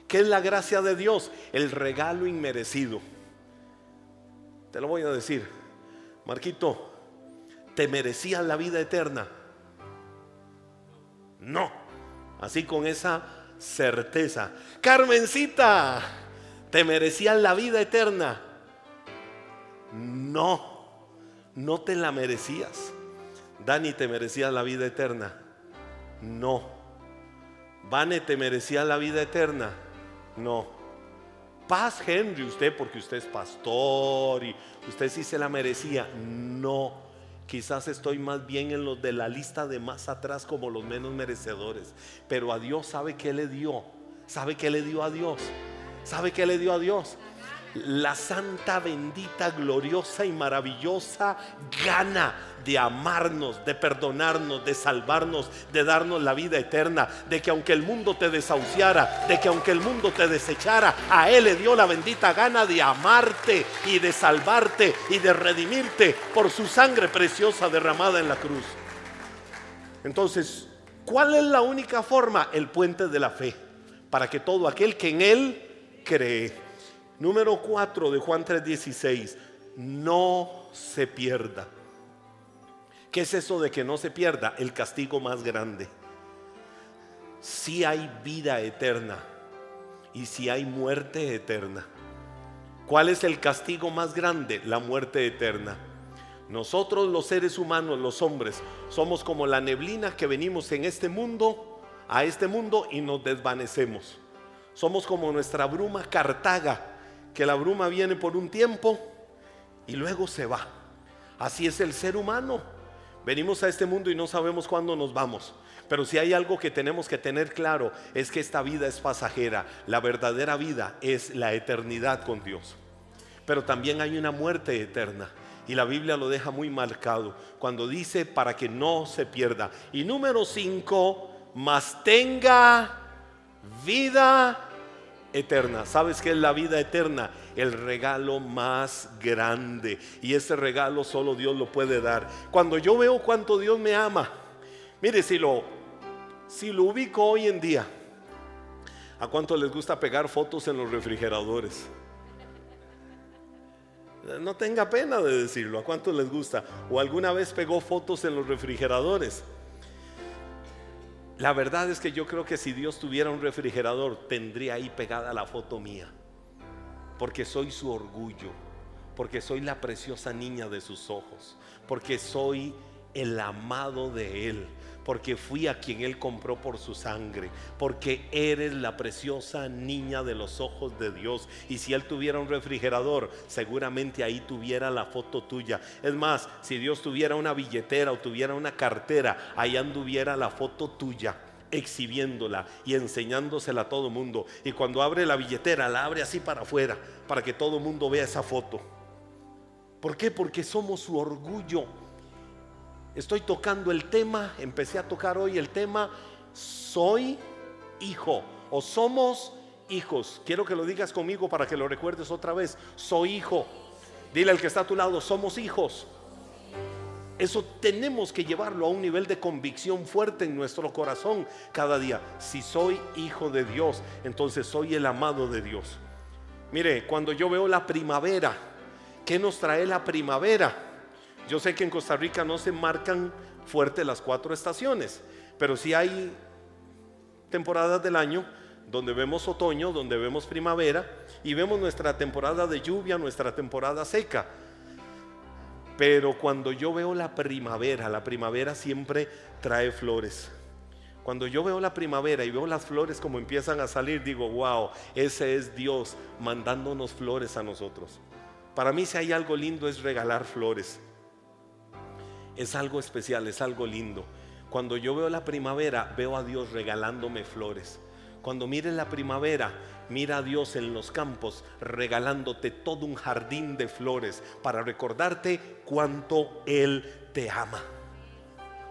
¿Qué 0.08 0.20
es 0.20 0.28
la 0.28 0.42
gracia 0.42 0.82
de 0.82 0.96
Dios? 0.96 1.32
El 1.52 1.70
regalo 1.70 2.26
inmerecido. 2.26 3.02
Te 4.72 4.82
lo 4.82 4.88
voy 4.88 5.04
a 5.04 5.10
decir. 5.10 5.48
Marquito, 6.26 6.93
¿Te 7.76 7.88
merecías 7.88 8.44
la 8.44 8.56
vida 8.56 8.80
eterna? 8.80 9.28
No. 11.40 11.72
Así 12.40 12.64
con 12.64 12.86
esa 12.86 13.24
certeza. 13.58 14.52
Carmencita, 14.82 16.02
¿te 16.70 16.84
merecías 16.84 17.38
la 17.38 17.54
vida 17.54 17.80
eterna? 17.82 18.42
No, 19.94 21.08
no 21.56 21.82
te 21.82 21.96
la 21.96 22.12
merecías. 22.12 22.92
Dani, 23.66 23.94
¿te 23.94 24.08
merecías 24.08 24.52
la 24.52 24.64
vida 24.64 24.86
eterna? 24.86 25.40
No. 26.22 26.68
Vane, 27.90 28.22
¿te 28.22 28.36
merecía 28.36 28.84
la 28.84 28.98
vida 28.98 29.22
eterna? 29.22 29.72
No. 30.36 30.68
Paz 31.68 32.02
Henry, 32.06 32.44
usted 32.44 32.76
porque 32.76 32.98
usted 32.98 33.18
es 33.18 33.26
pastor 33.26 34.44
y 34.44 34.56
usted 34.88 35.10
sí 35.10 35.24
se 35.24 35.38
la 35.38 35.48
merecía. 35.48 36.08
No. 36.16 37.13
Quizás 37.48 37.88
estoy 37.88 38.20
más 38.20 38.46
bien 38.46 38.72
en 38.72 38.86
los 38.86 39.02
de 39.02 39.12
la 39.12 39.28
lista 39.28 39.68
de 39.68 39.80
más 39.80 40.10
atrás 40.10 40.46
como 40.46 40.70
los 40.70 40.84
menos 40.84 41.12
merecedores. 41.12 41.94
Pero 42.28 42.52
a 42.52 42.60
Dios 42.60 42.88
sabe 42.88 43.16
que 43.16 43.34
le 43.34 43.48
dio. 43.48 43.84
¿Sabe 44.26 44.56
qué 44.56 44.70
le 44.70 44.82
dio 44.82 45.04
a 45.04 45.12
Dios? 45.12 45.42
¿Sabe 46.04 46.32
qué 46.32 46.46
le 46.46 46.58
dio 46.58 46.74
a 46.74 46.80
Dios? 46.80 47.18
La 47.76 48.16
santa, 48.16 48.80
bendita, 48.80 49.52
gloriosa 49.52 50.26
y 50.26 50.32
maravillosa 50.32 51.38
gana 51.84 52.34
de 52.64 52.78
amarnos, 52.78 53.66
de 53.66 53.76
perdonarnos, 53.76 54.64
de 54.64 54.74
salvarnos, 54.74 55.50
de 55.72 55.84
darnos 55.84 56.22
la 56.22 56.34
vida 56.34 56.58
eterna, 56.58 57.10
de 57.30 57.42
que 57.42 57.50
aunque 57.50 57.74
el 57.74 57.82
mundo 57.82 58.16
te 58.16 58.30
desahuciara, 58.30 59.26
de 59.28 59.40
que 59.40 59.50
aunque 59.50 59.72
el 59.72 59.82
mundo 59.82 60.12
te 60.12 60.28
desechara, 60.28 60.96
a 61.10 61.30
Él 61.30 61.46
le 61.46 61.56
dio 61.56 61.76
la 61.76 61.86
bendita 61.86 62.34
gana 62.34 62.66
de 62.66 62.82
amarte 62.82 63.66
y 63.86 64.00
de 64.00 64.14
salvarte 64.14 64.96
y 65.10 65.20
de 65.20 65.34
redimirte 65.34 66.16
por 66.34 66.50
su 66.50 66.68
sangre 66.68 67.10
preciosa 67.10 67.70
derramada 67.70 68.20
en 68.20 68.30
la 68.30 68.36
cruz. 68.36 68.64
Entonces, 70.04 70.68
¿cuál 71.06 71.36
es 71.36 71.44
la 71.44 71.62
única 71.62 72.04
forma? 72.04 72.50
El 72.54 72.68
puente 72.68 73.08
de 73.08 73.20
la 73.20 73.30
fe, 73.30 73.54
para 74.10 74.30
que 74.30 74.40
todo 74.40 74.68
aquel 74.68 74.96
que 74.96 75.10
en 75.10 75.22
Él 75.22 76.02
cree 76.06 76.63
Número 77.24 77.62
4 77.62 78.12
de 78.12 78.20
Juan 78.20 78.44
3:16, 78.44 79.38
no 79.78 80.68
se 80.74 81.08
pierda. 81.08 81.70
¿Qué 83.14 83.22
es 83.22 83.34
eso 83.34 83.62
de 83.62 83.72
que 83.72 83.86
no 83.86 83.96
se 83.96 84.12
pierda? 84.12 84.56
El 84.58 84.74
castigo 84.74 85.22
más 85.22 85.42
grande. 85.42 85.88
Si 87.40 87.86
hay 87.86 88.12
vida 88.26 88.60
eterna 88.60 89.20
y 90.14 90.26
si 90.26 90.50
hay 90.50 90.66
muerte 90.66 91.34
eterna. 91.34 91.86
¿Cuál 92.88 93.08
es 93.08 93.24
el 93.24 93.40
castigo 93.40 93.90
más 93.90 94.14
grande? 94.14 94.62
La 94.66 94.80
muerte 94.80 95.26
eterna. 95.26 95.78
Nosotros 96.50 97.08
los 97.08 97.28
seres 97.28 97.58
humanos, 97.58 98.00
los 98.00 98.22
hombres, 98.22 98.62
somos 98.90 99.24
como 99.24 99.48
la 99.48 99.62
neblina 99.62 100.18
que 100.18 100.28
venimos 100.28 100.70
en 100.74 100.84
este 100.84 101.08
mundo, 101.08 101.80
a 102.10 102.26
este 102.26 102.48
mundo 102.48 102.86
y 102.92 103.00
nos 103.00 103.24
desvanecemos. 103.24 104.20
Somos 104.74 105.08
como 105.08 105.32
nuestra 105.32 105.68
bruma 105.68 106.04
Cartaga, 106.04 106.93
que 107.34 107.46
la 107.46 107.56
bruma 107.56 107.88
viene 107.88 108.16
por 108.16 108.38
un 108.38 108.50
tiempo 108.50 109.00
y 109.88 109.96
luego 109.96 110.28
se 110.28 110.46
va. 110.46 110.68
Así 111.40 111.68
es 111.68 111.80
el 111.80 111.94
ser 111.94 112.16
humano. 112.16 112.62
Venimos 113.26 113.64
a 113.64 113.68
este 113.68 113.86
mundo 113.86 114.12
y 114.12 114.16
no 114.16 114.28
sabemos 114.28 114.68
cuándo 114.68 114.96
nos 114.96 115.14
vamos. 115.14 115.54
Pero 115.90 116.06
si 116.06 116.18
hay 116.18 116.34
algo 116.34 116.58
que 116.58 116.72
tenemos 116.72 117.08
que 117.08 117.18
tener 117.18 117.54
claro 117.54 117.92
es 118.14 118.32
que 118.32 118.40
esta 118.40 118.62
vida 118.62 118.88
es 118.88 119.00
pasajera. 119.00 119.66
La 119.88 120.00
verdadera 120.00 120.56
vida 120.58 120.96
es 121.02 121.36
la 121.36 121.54
eternidad 121.54 122.24
con 122.26 122.44
Dios. 122.44 122.76
Pero 123.46 123.64
también 123.64 124.02
hay 124.02 124.18
una 124.18 124.32
muerte 124.32 124.80
eterna. 124.82 125.30
Y 125.68 125.76
la 125.76 125.86
Biblia 125.86 126.18
lo 126.18 126.30
deja 126.30 126.52
muy 126.52 126.70
marcado 126.70 127.36
cuando 127.60 127.88
dice 127.88 128.26
para 128.26 128.56
que 128.56 128.68
no 128.68 129.06
se 129.06 129.26
pierda. 129.26 129.72
Y 129.92 130.04
número 130.04 130.46
5, 130.46 131.52
más 131.56 132.04
tenga 132.04 133.00
vida 133.86 134.70
eterna. 135.34 135.86
¿Sabes 135.86 136.22
qué 136.22 136.32
es 136.32 136.38
la 136.38 136.54
vida 136.54 136.80
eterna? 136.80 137.32
El 137.56 137.74
regalo 137.74 138.40
más 138.40 139.10
grande. 139.22 140.00
Y 140.22 140.36
ese 140.36 140.56
regalo 140.56 141.04
solo 141.04 141.36
Dios 141.36 141.56
lo 141.56 141.72
puede 141.72 142.00
dar. 142.00 142.28
Cuando 142.52 142.78
yo 142.78 142.98
veo 142.98 143.20
cuánto 143.20 143.58
Dios 143.58 143.80
me 143.80 143.96
ama, 143.96 144.30
mire 145.02 145.22
si 145.22 145.38
lo, 145.38 145.64
si 146.48 146.72
lo 146.72 146.84
ubico 146.84 147.24
hoy 147.24 147.48
en 147.48 147.60
día, 147.60 147.86
¿a 149.20 149.28
cuánto 149.28 149.58
les 149.58 149.72
gusta 149.72 150.00
pegar 150.00 150.30
fotos 150.30 150.68
en 150.68 150.78
los 150.78 150.92
refrigeradores? 150.92 151.88
No 154.40 154.56
tenga 154.56 154.90
pena 154.90 155.20
de 155.20 155.42
decirlo, 155.44 155.80
¿a 155.80 155.84
cuánto 155.84 156.14
les 156.14 156.30
gusta? 156.30 156.64
¿O 156.90 157.00
alguna 157.00 157.34
vez 157.34 157.52
pegó 157.52 157.82
fotos 157.82 158.24
en 158.24 158.36
los 158.36 158.48
refrigeradores? 158.48 159.44
La 161.40 161.52
verdad 161.52 161.90
es 161.90 162.00
que 162.00 162.12
yo 162.12 162.28
creo 162.28 162.46
que 162.46 162.58
si 162.58 162.74
Dios 162.74 163.00
tuviera 163.00 163.32
un 163.32 163.42
refrigerador, 163.42 164.28
tendría 164.28 164.76
ahí 164.76 164.92
pegada 164.96 165.34
la 165.34 165.46
foto 165.46 165.80
mía. 165.80 166.12
Porque 167.18 167.44
soy 167.44 167.72
su 167.72 167.92
orgullo, 167.92 168.52
porque 169.16 169.42
soy 169.42 169.62
la 169.62 169.82
preciosa 169.82 170.32
niña 170.32 170.70
de 170.70 170.80
sus 170.80 171.10
ojos, 171.10 171.58
porque 171.88 172.20
soy 172.20 172.74
el 173.14 173.40
amado 173.40 174.12
de 174.12 174.50
Él, 174.50 174.68
porque 175.04 175.36
fui 175.36 175.68
a 175.68 175.80
quien 175.80 176.02
Él 176.02 176.18
compró 176.18 176.60
por 176.60 176.78
su 176.78 176.96
sangre, 176.96 177.50
porque 177.78 178.28
eres 178.32 178.74
la 178.74 178.98
preciosa 178.98 179.70
niña 179.70 180.24
de 180.24 180.36
los 180.36 180.60
ojos 180.60 180.98
de 181.00 181.12
Dios. 181.12 181.48
Y 181.70 181.78
si 181.78 181.94
Él 181.94 182.06
tuviera 182.06 182.40
un 182.40 182.48
refrigerador, 182.48 183.32
seguramente 183.48 184.24
ahí 184.24 184.40
tuviera 184.42 184.90
la 184.92 185.06
foto 185.06 185.44
tuya. 185.44 185.82
Es 186.02 186.14
más, 186.14 186.50
si 186.62 186.78
Dios 186.78 187.02
tuviera 187.02 187.36
una 187.36 187.54
billetera 187.54 188.12
o 188.12 188.20
tuviera 188.20 188.54
una 188.54 188.76
cartera, 188.76 189.54
ahí 189.56 189.78
anduviera 189.78 190.38
la 190.38 190.50
foto 190.50 190.90
tuya 190.90 191.36
exhibiéndola 191.72 192.68
y 192.86 192.94
enseñándosela 192.94 193.82
a 193.82 193.90
todo 193.90 194.10
mundo. 194.10 194.46
Y 194.64 194.72
cuando 194.74 195.02
abre 195.02 195.26
la 195.26 195.36
billetera, 195.36 195.90
la 195.90 196.06
abre 196.06 196.22
así 196.22 196.40
para 196.40 196.62
afuera, 196.62 196.98
para 197.28 197.42
que 197.42 197.54
todo 197.54 197.80
mundo 197.80 198.10
vea 198.10 198.24
esa 198.24 198.44
foto. 198.44 198.80
¿Por 200.00 200.16
qué? 200.16 200.30
Porque 200.30 200.64
somos 200.64 201.00
su 201.00 201.18
orgullo 201.18 201.86
estoy 203.16 203.42
tocando 203.42 203.92
el 203.92 204.10
tema, 204.10 204.54
empecé 204.60 205.00
a 205.00 205.08
tocar 205.08 205.38
hoy 205.38 205.58
el 205.58 205.70
tema, 205.70 206.10
soy 206.54 207.38
hijo 208.00 208.44
o 208.70 208.82
somos 208.82 209.54
hijos. 209.90 210.42
Quiero 210.46 210.66
que 210.66 210.76
lo 210.76 210.86
digas 210.86 211.14
conmigo 211.14 211.50
para 211.50 211.68
que 211.68 211.78
lo 211.78 211.88
recuerdes 211.88 212.32
otra 212.32 212.54
vez. 212.54 212.78
Soy 212.96 213.36
hijo. 213.36 213.66
Dile 214.34 214.52
al 214.52 214.60
que 214.60 214.68
está 214.68 214.82
a 214.82 214.88
tu 214.88 214.96
lado, 214.96 215.22
somos 215.22 215.58
hijos. 215.58 216.08
Eso 217.38 217.64
tenemos 217.80 218.32
que 218.32 218.46
llevarlo 218.46 218.86
a 218.86 218.90
un 218.90 219.02
nivel 219.02 219.26
de 219.26 219.40
convicción 219.40 220.06
fuerte 220.06 220.46
en 220.46 220.56
nuestro 220.56 220.94
corazón 220.94 221.48
cada 221.72 221.98
día. 221.98 222.22
Si 222.40 222.62
soy 222.62 223.00
hijo 223.16 223.50
de 223.50 223.64
Dios, 223.64 224.02
entonces 224.24 224.68
soy 224.68 224.96
el 224.96 225.06
amado 225.06 225.48
de 225.48 225.62
Dios. 225.62 225.98
Mire, 226.72 227.06
cuando 227.06 227.32
yo 227.32 227.50
veo 227.50 227.68
la 227.68 227.86
primavera, 227.86 228.56
¿qué 229.26 229.40
nos 229.40 229.60
trae 229.60 229.86
la 229.86 230.04
primavera? 230.04 230.93
Yo 231.50 231.60
sé 231.60 231.76
que 231.76 231.84
en 231.84 231.90
Costa 231.90 232.16
Rica 232.16 232.44
no 232.44 232.58
se 232.58 232.72
marcan 232.72 233.32
fuerte 233.66 234.06
las 234.06 234.22
cuatro 234.22 234.54
estaciones, 234.54 235.22
pero 235.58 235.76
sí 235.76 235.94
hay 235.94 236.32
temporadas 237.50 238.02
del 238.02 238.16
año 238.16 238.46
donde 238.90 239.14
vemos 239.14 239.48
otoño, 239.48 239.92
donde 239.92 240.18
vemos 240.18 240.46
primavera 240.46 241.06
y 241.44 241.54
vemos 241.54 241.80
nuestra 241.80 242.18
temporada 242.18 242.68
de 242.68 242.82
lluvia, 242.82 243.18
nuestra 243.18 243.56
temporada 243.56 244.06
seca. 244.06 244.46
Pero 245.98 246.38
cuando 246.38 246.72
yo 246.72 246.94
veo 246.94 247.14
la 247.14 247.36
primavera, 247.36 248.10
la 248.10 248.24
primavera 248.24 248.74
siempre 248.74 249.28
trae 249.62 249.92
flores. 249.92 250.52
Cuando 251.24 251.48
yo 251.48 251.64
veo 251.64 251.80
la 251.80 251.94
primavera 251.94 252.44
y 252.44 252.52
veo 252.52 252.68
las 252.68 252.86
flores 252.86 253.22
como 253.22 253.38
empiezan 253.38 253.80
a 253.80 253.88
salir, 253.88 254.24
digo, 254.24 254.50
wow, 254.50 254.90
ese 255.16 255.56
es 255.56 255.76
Dios 255.76 256.18
mandándonos 256.40 257.12
flores 257.12 257.56
a 257.56 257.64
nosotros. 257.64 258.20
Para 258.76 258.92
mí 258.92 259.06
si 259.06 259.18
hay 259.18 259.32
algo 259.32 259.56
lindo 259.56 259.88
es 259.88 260.02
regalar 260.02 260.44
flores 260.44 261.00
es 262.56 262.76
algo 262.76 263.00
especial, 263.00 263.48
es 263.48 263.62
algo 263.62 263.86
lindo. 263.86 264.26
Cuando 264.70 264.98
yo 264.98 265.16
veo 265.16 265.30
la 265.30 265.46
primavera, 265.46 266.14
veo 266.18 266.36
a 266.36 266.44
Dios 266.44 266.72
regalándome 266.72 267.44
flores. 267.44 268.00
Cuando 268.42 268.68
mires 268.68 268.94
la 268.94 269.08
primavera, 269.08 269.72
mira 270.10 270.38
a 270.38 270.42
Dios 270.42 270.76
en 270.76 270.94
los 270.94 271.12
campos 271.12 271.64
regalándote 271.80 272.72
todo 272.72 273.06
un 273.06 273.16
jardín 273.16 273.78
de 273.78 273.88
flores 273.88 274.44
para 274.62 274.84
recordarte 274.84 275.82
cuánto 275.86 276.62
Él 276.66 277.30
te 277.34 277.50
ama. 277.50 277.82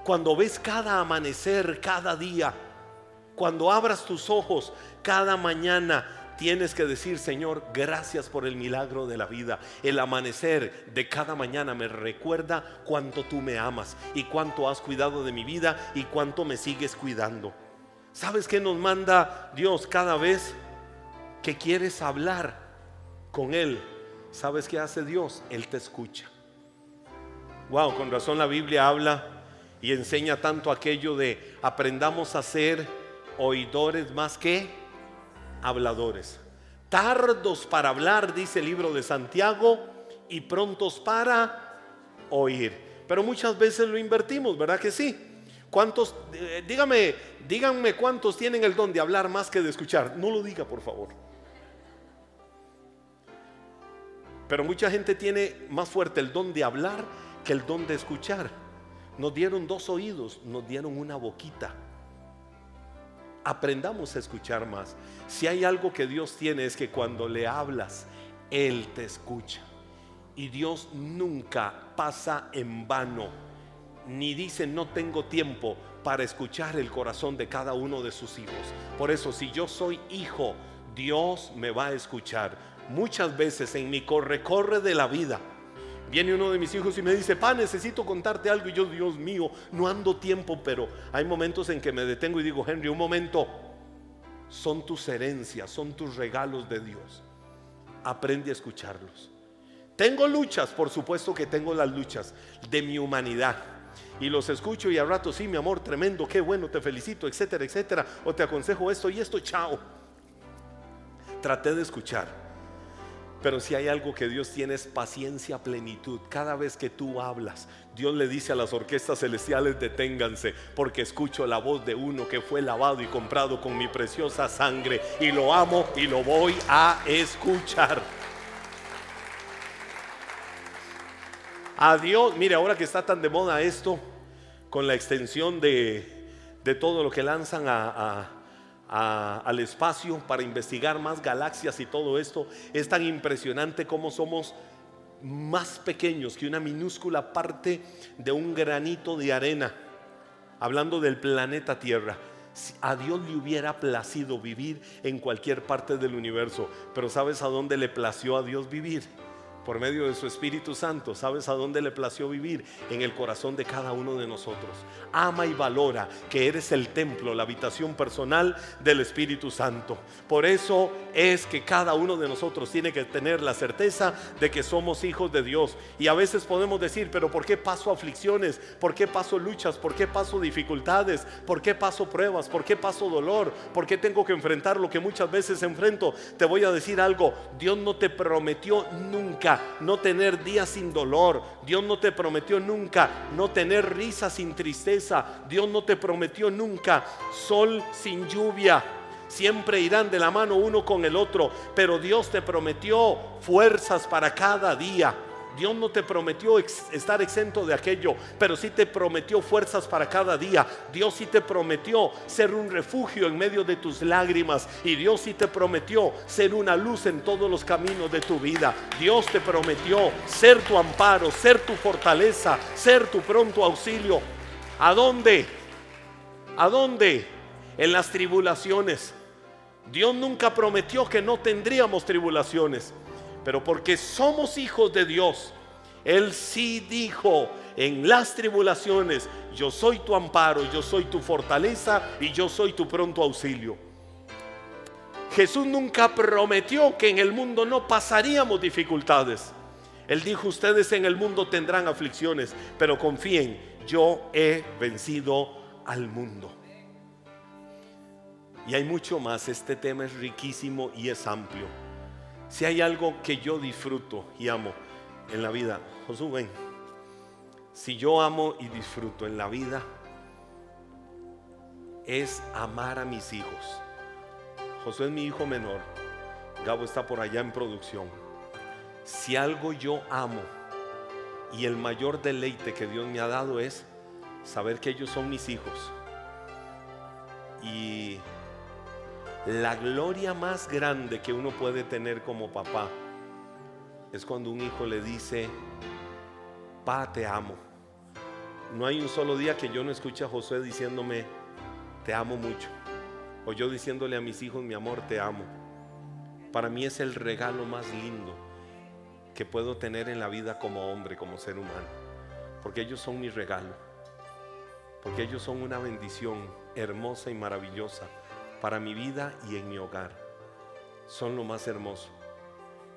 Cuando 0.05 0.35
ves 0.35 0.59
cada 0.59 1.01
amanecer, 1.01 1.81
cada 1.81 2.16
día, 2.16 2.55
cuando 3.37 3.70
abras 3.70 4.05
tus 4.05 4.31
ojos 4.31 4.72
cada 5.03 5.37
mañana, 5.37 6.22
tienes 6.37 6.75
que 6.75 6.85
decir, 6.85 7.18
Señor, 7.18 7.64
gracias 7.73 8.29
por 8.29 8.47
el 8.47 8.57
milagro 8.57 9.07
de 9.07 9.16
la 9.16 9.27
vida. 9.27 9.59
El 9.83 9.99
amanecer 9.99 10.87
de 10.92 11.09
cada 11.09 11.35
mañana 11.35 11.75
me 11.75 11.88
recuerda 11.88 12.83
cuánto 12.85 13.25
tú 13.25 13.40
me 13.40 13.59
amas 13.59 13.97
y 14.14 14.25
cuánto 14.25 14.68
has 14.68 14.81
cuidado 14.81 15.25
de 15.25 15.33
mi 15.33 15.45
vida 15.45 15.92
y 15.95 16.05
cuánto 16.05 16.45
me 16.45 16.57
sigues 16.57 16.97
cuidando. 16.97 17.55
¿Sabes 18.12 18.47
qué 18.47 18.61
nos 18.61 18.77
manda 18.77 19.53
Dios 19.55 19.87
cada 19.87 20.16
vez 20.16 20.55
que 21.42 21.57
quieres 21.57 22.03
hablar 22.03 22.59
con 23.31 23.55
Él? 23.55 23.81
¿Sabes 24.31 24.68
qué 24.68 24.79
hace 24.79 25.03
Dios? 25.05 25.42
Él 25.51 25.68
te 25.68 25.77
escucha. 25.77 26.27
Wow, 27.71 27.97
con 27.97 28.11
razón 28.11 28.38
la 28.38 28.47
Biblia 28.47 28.87
habla 28.87 29.27
y 29.81 29.92
enseña 29.92 30.40
tanto 30.40 30.71
aquello 30.71 31.16
de 31.16 31.57
aprendamos 31.62 32.37
a 32.37 32.42
ser 32.42 32.87
oidores 33.38 34.12
más 34.12 34.37
que 34.37 34.82
habladores. 35.62 36.40
Tardos 36.88 37.66
para 37.66 37.88
hablar, 37.88 38.35
dice 38.35 38.59
el 38.59 38.66
libro 38.66 38.92
de 38.92 39.03
Santiago, 39.03 39.79
y 40.29 40.40
prontos 40.40 40.98
para 41.01 41.79
oír. 42.31 42.72
Pero 43.07 43.22
muchas 43.22 43.59
veces 43.59 43.88
lo 43.88 43.98
invertimos, 43.98 44.57
¿verdad 44.57 44.81
que 44.81 44.90
sí? 44.90 45.16
¿Cuántos, 45.70 46.14
eh, 46.33 46.64
dígame, 46.66 47.14
díganme 47.46 47.94
cuántos 47.94 48.37
tienen 48.37 48.64
el 48.64 48.75
don 48.75 48.92
de 48.92 49.01
hablar 49.01 49.29
más 49.29 49.51
que 49.51 49.61
de 49.61 49.70
escuchar? 49.70 50.16
No 50.16 50.31
lo 50.31 50.42
diga, 50.42 50.64
por 50.64 50.81
favor. 50.81 51.09
Pero 54.48 54.64
mucha 54.64 54.90
gente 54.90 55.14
tiene 55.14 55.66
más 55.70 55.88
fuerte 55.88 56.20
el 56.20 56.33
don 56.33 56.53
de 56.53 56.64
hablar 56.64 57.05
que 57.44 57.53
el 57.53 57.64
don 57.64 57.87
de 57.87 57.94
escuchar. 57.94 58.51
Nos 59.18 59.33
dieron 59.33 59.66
dos 59.66 59.88
oídos, 59.88 60.40
nos 60.44 60.66
dieron 60.66 60.98
una 60.98 61.16
boquita 61.16 61.75
aprendamos 63.44 64.16
a 64.16 64.18
escuchar 64.18 64.66
más. 64.66 64.96
Si 65.26 65.46
hay 65.46 65.64
algo 65.64 65.92
que 65.92 66.07
Dios 66.07 66.37
tiene 66.37 66.64
es 66.64 66.76
que 66.76 66.90
cuando 66.90 67.28
le 67.28 67.46
hablas, 67.46 68.07
Él 68.50 68.87
te 68.94 69.05
escucha. 69.05 69.61
Y 70.35 70.48
Dios 70.48 70.88
nunca 70.94 71.72
pasa 71.94 72.48
en 72.52 72.88
vano, 72.88 73.28
ni 74.07 74.35
dice 74.35 74.66
no 74.66 74.88
tengo 74.88 75.26
tiempo 75.26 75.76
para 76.02 76.24
escuchar 76.24 76.76
el 76.76 76.90
corazón 76.90 77.37
de 77.37 77.48
cada 77.48 77.74
uno 77.74 78.02
de 78.02 78.11
sus 78.11 78.38
hijos. 78.38 78.55
Por 78.98 79.11
eso, 79.11 79.33
si 79.33 79.50
yo 79.50 79.68
soy 79.68 80.00
hijo, 80.11 80.55
Dios 80.94 81.52
me 81.55 81.70
va 81.70 81.87
a 81.87 81.92
escuchar. 81.92 82.57
Muchas 82.88 83.37
veces 83.37 83.74
en 83.74 83.90
mi 83.90 84.02
corre-corre 84.02 84.81
de 84.81 84.94
la 84.94 85.07
vida, 85.07 85.40
Viene 86.12 86.35
uno 86.35 86.51
de 86.51 86.59
mis 86.59 86.75
hijos 86.75 86.98
y 86.98 87.01
me 87.01 87.14
dice, 87.14 87.37
pa, 87.37 87.55
necesito 87.55 88.05
contarte 88.05 88.51
algo. 88.51 88.68
Y 88.68 88.75
yo, 88.75 88.85
Dios 88.85 89.16
mío, 89.16 89.51
no 89.70 89.88
ando 89.88 90.16
tiempo, 90.16 90.62
pero 90.62 90.87
hay 91.11 91.25
momentos 91.25 91.70
en 91.70 91.81
que 91.81 91.90
me 91.90 92.05
detengo 92.05 92.38
y 92.38 92.42
digo, 92.42 92.62
Henry, 92.68 92.88
un 92.88 92.98
momento, 92.98 93.48
son 94.51 94.85
tus 94.85 95.09
herencias, 95.09 95.70
son 95.70 95.94
tus 95.94 96.16
regalos 96.16 96.68
de 96.68 96.81
Dios. 96.81 97.22
aprende 98.05 98.51
a 98.51 98.53
escucharlos. 98.53 99.31
Tengo 99.96 100.29
luchas, 100.29 100.68
por 100.68 100.90
supuesto 100.90 101.33
que 101.33 101.46
tengo 101.46 101.72
las 101.72 101.90
luchas 101.90 102.35
de 102.68 102.83
mi 102.83 102.98
humanidad. 102.98 103.57
Y 104.20 104.29
los 104.29 104.51
escucho 104.51 104.90
y 104.90 104.98
al 104.98 105.09
rato, 105.09 105.33
sí, 105.33 105.48
mi 105.48 105.57
amor, 105.57 105.81
tremendo, 105.81 106.29
qué 106.29 106.42
bueno, 106.42 106.68
te 106.68 106.83
felicito, 106.83 107.27
etcétera, 107.27 107.64
etcétera. 107.64 108.07
O 108.27 108.35
te 108.35 108.42
aconsejo 108.42 108.90
esto 108.90 109.09
y 109.09 109.18
esto, 109.18 109.40
chao. 109.40 109.79
Traté 111.40 111.75
de 111.75 111.81
escuchar. 111.81 112.41
Pero 113.42 113.59
si 113.59 113.74
hay 113.74 113.88
algo 113.88 114.14
que 114.14 114.28
Dios 114.28 114.50
tiene 114.50 114.74
es 114.74 114.87
paciencia, 114.87 115.59
plenitud. 115.59 116.20
Cada 116.28 116.55
vez 116.55 116.76
que 116.76 116.88
tú 116.88 117.20
hablas, 117.20 117.66
Dios 117.96 118.14
le 118.14 118.28
dice 118.28 118.52
a 118.52 118.55
las 118.55 118.72
orquestas 118.72 119.18
celestiales, 119.18 119.81
deténganse, 119.81 120.55
porque 120.76 121.02
escucho 121.02 121.46
la 121.46 121.59
voz 121.59 121.85
de 121.85 121.96
uno 121.96 122.28
que 122.28 122.40
fue 122.40 122.62
lavado 122.62 123.02
y 123.02 123.07
comprado 123.07 123.61
con 123.61 123.76
mi 123.76 123.88
preciosa 123.88 124.48
sangre. 124.48 125.00
Y 125.18 125.33
lo 125.33 125.52
amo 125.52 125.88
y 125.96 126.07
lo 126.07 126.22
voy 126.22 126.55
a 126.68 127.02
escuchar. 127.05 128.00
A 131.76 131.98
Dios, 131.98 132.37
mire, 132.37 132.55
ahora 132.55 132.76
que 132.76 132.85
está 132.85 133.05
tan 133.05 133.20
de 133.20 133.28
moda 133.28 133.61
esto, 133.61 133.98
con 134.70 134.87
la 134.87 134.94
extensión 134.94 135.61
de, 135.61 136.28
de 136.62 136.74
todo 136.76 137.02
lo 137.02 137.11
que 137.11 137.24
lanzan 137.24 137.64
a 137.66 138.41
al 138.92 139.59
espacio 139.59 140.18
para 140.18 140.42
investigar 140.42 140.98
más 140.98 141.22
galaxias 141.22 141.81
y 141.81 141.87
todo 141.87 142.18
esto, 142.18 142.46
es 142.74 142.88
tan 142.88 143.02
impresionante 143.02 143.87
como 143.87 144.11
somos 144.11 144.55
más 145.22 145.78
pequeños 145.78 146.37
que 146.37 146.46
una 146.46 146.61
minúscula 146.61 147.33
parte 147.33 147.81
de 148.18 148.33
un 148.33 148.55
granito 148.55 149.16
de 149.16 149.33
arena, 149.33 149.74
hablando 150.61 151.00
del 151.00 151.18
planeta 151.18 151.78
Tierra. 151.78 152.18
A 152.83 152.96
Dios 152.96 153.26
le 153.26 153.35
hubiera 153.35 153.81
placido 153.81 154.38
vivir 154.38 154.83
en 155.02 155.18
cualquier 155.18 155.62
parte 155.62 155.96
del 155.96 156.14
universo, 156.14 156.68
pero 156.94 157.09
¿sabes 157.09 157.40
a 157.40 157.46
dónde 157.46 157.78
le 157.78 157.88
plació 157.88 158.37
a 158.37 158.42
Dios 158.42 158.68
vivir? 158.68 159.05
Por 159.64 159.79
medio 159.79 160.09
de 160.09 160.14
su 160.14 160.27
Espíritu 160.27 160.75
Santo, 160.75 161.14
¿sabes 161.14 161.48
a 161.48 161.53
dónde 161.53 161.81
le 161.81 161.90
plació 161.90 162.29
vivir? 162.29 162.64
En 162.90 163.03
el 163.03 163.14
corazón 163.14 163.57
de 163.57 163.64
cada 163.64 163.92
uno 163.92 164.16
de 164.16 164.27
nosotros. 164.27 164.70
Ama 165.12 165.46
y 165.46 165.55
valora 165.55 166.09
que 166.29 166.48
eres 166.48 166.72
el 166.72 166.88
templo, 166.88 167.35
la 167.35 167.44
habitación 167.44 167.94
personal 167.94 168.57
del 168.81 169.01
Espíritu 169.01 169.51
Santo. 169.51 169.98
Por 170.29 170.46
eso 170.46 170.90
es 171.14 171.46
que 171.46 171.62
cada 171.62 171.94
uno 171.94 172.16
de 172.16 172.29
nosotros 172.29 172.70
tiene 172.70 172.92
que 172.92 173.05
tener 173.05 173.40
la 173.40 173.55
certeza 173.55 174.14
de 174.40 174.51
que 174.51 174.62
somos 174.62 175.05
hijos 175.05 175.31
de 175.33 175.42
Dios. 175.42 175.77
Y 175.98 176.09
a 176.09 176.14
veces 176.14 176.44
podemos 176.44 176.81
decir, 176.81 177.09
pero 177.11 177.31
¿por 177.31 177.44
qué 177.44 177.57
paso 177.57 177.90
aflicciones? 177.90 178.61
¿Por 178.81 178.94
qué 178.94 179.07
paso 179.07 179.38
luchas? 179.38 179.77
¿Por 179.77 179.94
qué 179.94 180.07
paso 180.07 180.40
dificultades? 180.40 181.27
¿Por 181.46 181.62
qué 181.62 181.75
paso 181.75 182.09
pruebas? 182.09 182.48
¿Por 182.48 182.64
qué 182.64 182.77
paso 182.77 183.09
dolor? 183.09 183.53
¿Por 183.72 183.87
qué 183.87 183.96
tengo 183.96 184.25
que 184.25 184.33
enfrentar 184.33 184.79
lo 184.79 184.90
que 184.90 184.98
muchas 184.98 185.31
veces 185.31 185.62
enfrento? 185.62 186.14
Te 186.37 186.44
voy 186.44 186.64
a 186.64 186.72
decir 186.72 187.01
algo, 187.01 187.35
Dios 187.59 187.79
no 187.79 187.96
te 187.96 188.11
prometió 188.11 188.87
nunca 188.92 189.52
no 189.81 189.99
tener 189.99 190.43
días 190.43 190.69
sin 190.69 190.93
dolor. 190.93 191.43
Dios 191.65 191.83
no 191.83 191.99
te 191.99 192.12
prometió 192.12 192.61
nunca 192.61 193.09
no 193.37 193.51
tener 193.51 193.97
risa 193.97 194.31
sin 194.31 194.55
tristeza. 194.55 195.25
Dios 195.49 195.69
no 195.69 195.85
te 195.85 195.97
prometió 195.97 196.51
nunca 196.51 197.05
sol 197.47 197.83
sin 197.93 198.29
lluvia. 198.29 198.83
Siempre 199.29 199.81
irán 199.81 200.11
de 200.11 200.19
la 200.19 200.31
mano 200.31 200.57
uno 200.57 200.85
con 200.85 201.05
el 201.05 201.17
otro, 201.17 201.51
pero 201.75 201.99
Dios 201.99 202.29
te 202.31 202.43
prometió 202.43 203.17
fuerzas 203.41 204.07
para 204.07 204.35
cada 204.35 204.77
día. 204.77 205.15
Dios 205.57 205.75
no 205.75 205.91
te 205.91 206.03
prometió 206.03 206.59
estar 206.59 207.21
exento 207.21 207.67
de 207.67 207.75
aquello, 207.75 208.15
pero 208.38 208.57
sí 208.57 208.71
te 208.71 208.87
prometió 208.87 209.43
fuerzas 209.43 209.87
para 209.87 210.09
cada 210.09 210.38
día. 210.38 210.67
Dios 210.93 211.15
sí 211.15 211.27
te 211.27 211.41
prometió 211.41 212.11
ser 212.27 212.55
un 212.55 212.71
refugio 212.71 213.27
en 213.27 213.37
medio 213.37 213.62
de 213.62 213.77
tus 213.77 214.03
lágrimas. 214.03 214.69
Y 214.85 214.97
Dios 214.97 215.21
sí 215.21 215.35
te 215.35 215.49
prometió 215.49 216.12
ser 216.27 216.55
una 216.55 216.77
luz 216.77 217.07
en 217.07 217.21
todos 217.21 217.51
los 217.51 217.65
caminos 217.65 218.11
de 218.11 218.21
tu 218.21 218.38
vida. 218.38 218.75
Dios 218.99 219.27
te 219.27 219.41
prometió 219.41 220.11
ser 220.27 220.61
tu 220.62 220.77
amparo, 220.79 221.31
ser 221.31 221.61
tu 221.61 221.75
fortaleza, 221.75 222.59
ser 222.75 223.07
tu 223.09 223.21
pronto 223.21 223.65
auxilio. 223.65 224.21
¿A 224.79 224.95
dónde? 224.95 225.47
¿A 226.57 226.69
dónde? 226.69 227.27
En 227.77 227.93
las 227.93 228.11
tribulaciones. 228.11 229.15
Dios 229.91 230.15
nunca 230.15 230.55
prometió 230.55 231.09
que 231.09 231.21
no 231.21 231.38
tendríamos 231.38 232.05
tribulaciones. 232.05 232.95
Pero 233.44 233.62
porque 233.62 233.96
somos 233.96 234.59
hijos 234.59 234.92
de 234.92 235.05
Dios, 235.05 235.52
Él 236.05 236.33
sí 236.33 236.81
dijo 236.81 237.48
en 237.76 238.09
las 238.09 238.35
tribulaciones, 238.35 239.28
yo 239.55 239.70
soy 239.70 239.98
tu 240.00 240.14
amparo, 240.14 240.70
yo 240.72 240.83
soy 240.83 241.05
tu 241.05 241.20
fortaleza 241.20 242.02
y 242.20 242.33
yo 242.33 242.48
soy 242.48 242.72
tu 242.72 242.87
pronto 242.87 243.22
auxilio. 243.22 243.76
Jesús 245.35 245.66
nunca 245.66 246.14
prometió 246.14 246.96
que 246.98 247.09
en 247.09 247.18
el 247.18 247.33
mundo 247.33 247.64
no 247.64 247.88
pasaríamos 247.88 248.61
dificultades. 248.61 249.52
Él 250.07 250.22
dijo, 250.22 250.48
ustedes 250.48 250.92
en 250.92 251.07
el 251.07 251.16
mundo 251.16 251.48
tendrán 251.48 251.88
aflicciones, 251.88 252.55
pero 252.78 252.98
confíen, 252.98 253.59
yo 253.87 254.31
he 254.35 254.62
vencido 254.78 255.83
al 255.87 256.09
mundo. 256.09 256.52
Y 258.66 258.74
hay 258.74 258.85
mucho 258.85 259.18
más, 259.18 259.48
este 259.48 259.74
tema 259.74 260.05
es 260.05 260.12
riquísimo 260.14 260.90
y 260.94 261.09
es 261.09 261.26
amplio. 261.26 261.82
Si 262.53 262.67
hay 262.67 262.83
algo 262.83 263.15
que 263.23 263.38
yo 263.38 263.59
disfruto 263.59 264.27
y 264.38 264.49
amo 264.49 264.75
en 265.33 265.43
la 265.43 265.51
vida, 265.51 265.81
Josué, 266.07 266.31
ven. 266.31 266.51
Si 267.73 267.97
yo 267.97 268.21
amo 268.21 268.57
y 268.61 268.69
disfruto 268.69 269.27
en 269.27 269.38
la 269.38 269.49
vida, 269.49 269.83
es 272.07 272.43
amar 272.55 272.99
a 272.99 273.07
mis 273.07 273.33
hijos. 273.33 273.81
Josué 274.85 275.07
es 275.07 275.12
mi 275.12 275.25
hijo 275.25 275.47
menor. 275.47 275.81
Gabo 276.67 276.85
está 276.85 277.07
por 277.07 277.21
allá 277.21 277.41
en 277.41 277.53
producción. 277.53 278.11
Si 279.03 279.35
algo 279.35 279.73
yo 279.73 280.03
amo 280.11 280.43
y 281.55 281.65
el 281.65 281.79
mayor 281.79 282.21
deleite 282.21 282.75
que 282.75 282.87
Dios 282.87 283.07
me 283.07 283.21
ha 283.21 283.29
dado 283.29 283.61
es 283.61 283.87
saber 284.45 284.79
que 284.79 284.91
ellos 284.91 285.09
son 285.09 285.31
mis 285.31 285.49
hijos. 285.49 285.91
Y 287.62 288.19
la 289.46 289.74
gloria 289.74 290.35
más 290.35 290.68
grande 290.68 291.20
que 291.20 291.33
uno 291.33 291.50
puede 291.50 291.83
tener 291.83 292.22
como 292.22 292.52
papá 292.52 292.88
es 294.12 294.24
cuando 294.24 294.52
un 294.52 294.61
hijo 294.61 294.87
le 294.87 295.02
dice, 295.02 295.48
pa, 296.85 297.12
te 297.12 297.26
amo. 297.26 297.57
No 298.76 298.87
hay 298.87 299.00
un 299.00 299.09
solo 299.09 299.37
día 299.37 299.57
que 299.57 299.68
yo 299.68 299.83
no 299.83 299.90
escuche 299.90 300.22
a 300.22 300.28
José 300.28 300.61
diciéndome, 300.61 301.24
te 302.05 302.14
amo 302.14 302.37
mucho. 302.37 302.68
O 303.44 303.52
yo 303.52 303.68
diciéndole 303.68 304.16
a 304.16 304.20
mis 304.20 304.42
hijos, 304.42 304.62
mi 304.62 304.74
amor, 304.74 305.00
te 305.09 305.18
amo. 305.18 305.44
Para 306.52 306.68
mí 306.68 306.85
es 306.85 307.00
el 307.00 307.12
regalo 307.12 307.64
más 307.64 307.92
lindo 307.94 308.37
que 309.35 309.44
puedo 309.44 309.76
tener 309.76 310.09
en 310.09 310.20
la 310.20 310.28
vida 310.28 310.61
como 310.61 310.92
hombre, 310.92 311.16
como 311.16 311.37
ser 311.37 311.59
humano. 311.59 311.88
Porque 312.62 312.83
ellos 312.83 313.00
son 313.00 313.18
mi 313.18 313.28
regalo. 313.28 313.74
Porque 315.02 315.22
ellos 315.24 315.42
son 315.42 315.62
una 315.62 315.78
bendición 315.78 316.46
hermosa 316.76 317.31
y 317.31 317.35
maravillosa 317.35 318.07
para 318.62 318.79
mi 318.79 318.94
vida 318.94 319.35
y 319.51 319.57
en 319.57 319.68
mi 319.68 319.77
hogar. 319.77 320.12
Son 321.09 321.35
lo 321.35 321.42
más 321.42 321.66
hermoso. 321.66 322.09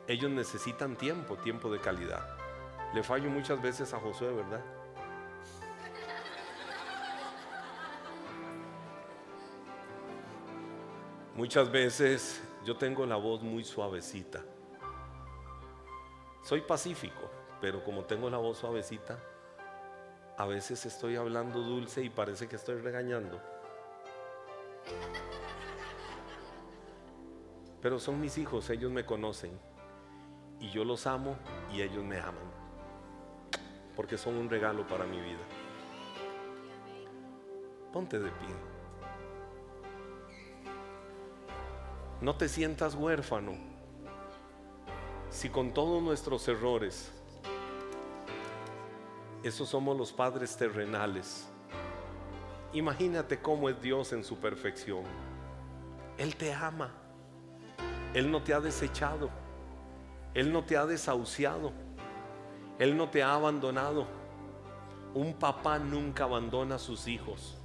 Ellos 0.08 0.30
necesitan 0.30 0.96
tiempo, 0.96 1.38
tiempo 1.38 1.72
de 1.72 1.80
calidad. 1.80 2.38
Le 2.94 3.02
fallo 3.02 3.32
muchas 3.32 3.60
veces 3.60 3.92
a 3.92 4.00
Josué, 4.00 4.32
¿verdad? 4.32 4.64
Muchas 11.34 11.72
veces 11.72 12.44
yo 12.64 12.78
tengo 12.78 13.04
la 13.08 13.16
voz 13.16 13.42
muy 13.42 13.64
suavecita. 13.64 14.44
Soy 16.44 16.62
pacífico, 16.62 17.32
pero 17.60 17.84
como 17.84 18.06
tengo 18.06 18.30
la 18.30 18.38
voz 18.38 18.60
suavecita, 18.60 19.18
a 20.38 20.46
veces 20.46 20.86
estoy 20.86 21.16
hablando 21.16 21.60
dulce 21.62 22.04
y 22.04 22.12
parece 22.12 22.48
que 22.48 22.56
estoy 22.56 22.80
regañando. 22.82 23.55
Pero 27.82 28.00
son 28.00 28.20
mis 28.20 28.38
hijos, 28.38 28.70
ellos 28.70 28.92
me 28.92 29.06
conocen. 29.06 29.52
Y 30.60 30.72
yo 30.72 30.84
los 30.84 31.06
amo 31.06 31.38
y 31.72 31.82
ellos 31.82 32.04
me 32.04 32.20
aman. 32.20 32.52
Porque 33.96 34.18
son 34.18 34.36
un 34.36 34.50
regalo 34.50 34.88
para 34.88 35.06
mi 35.06 35.22
vida. 35.22 35.44
Ponte 37.94 38.20
de 38.20 38.30
pie. 38.32 38.50
No 42.22 42.36
te 42.36 42.50
sientas 42.50 42.96
huérfano. 42.96 43.54
Si 45.30 45.50
con 45.50 45.74
todos 45.74 46.02
nuestros 46.02 46.48
errores, 46.48 47.12
esos 49.44 49.70
somos 49.70 49.96
los 49.96 50.12
padres 50.12 50.58
terrenales. 50.58 51.48
Imagínate 52.76 53.40
cómo 53.40 53.70
es 53.70 53.82
Dios 53.82 54.12
en 54.12 54.22
su 54.22 54.38
perfección. 54.38 55.06
Él 56.18 56.36
te 56.36 56.54
ama. 56.54 56.92
Él 58.14 58.30
no 58.30 58.44
te 58.44 58.54
ha 58.54 58.60
desechado. 58.60 59.30
Él 60.34 60.52
no 60.52 60.66
te 60.66 60.76
ha 60.76 60.86
desahuciado. 60.86 61.72
Él 62.78 62.98
no 62.98 63.10
te 63.10 63.24
ha 63.24 63.34
abandonado. 63.34 64.06
Un 65.14 65.36
papá 65.36 65.80
nunca 65.80 66.26
abandona 66.26 66.76
a 66.76 66.80
sus 66.80 67.08
hijos. 67.08 67.58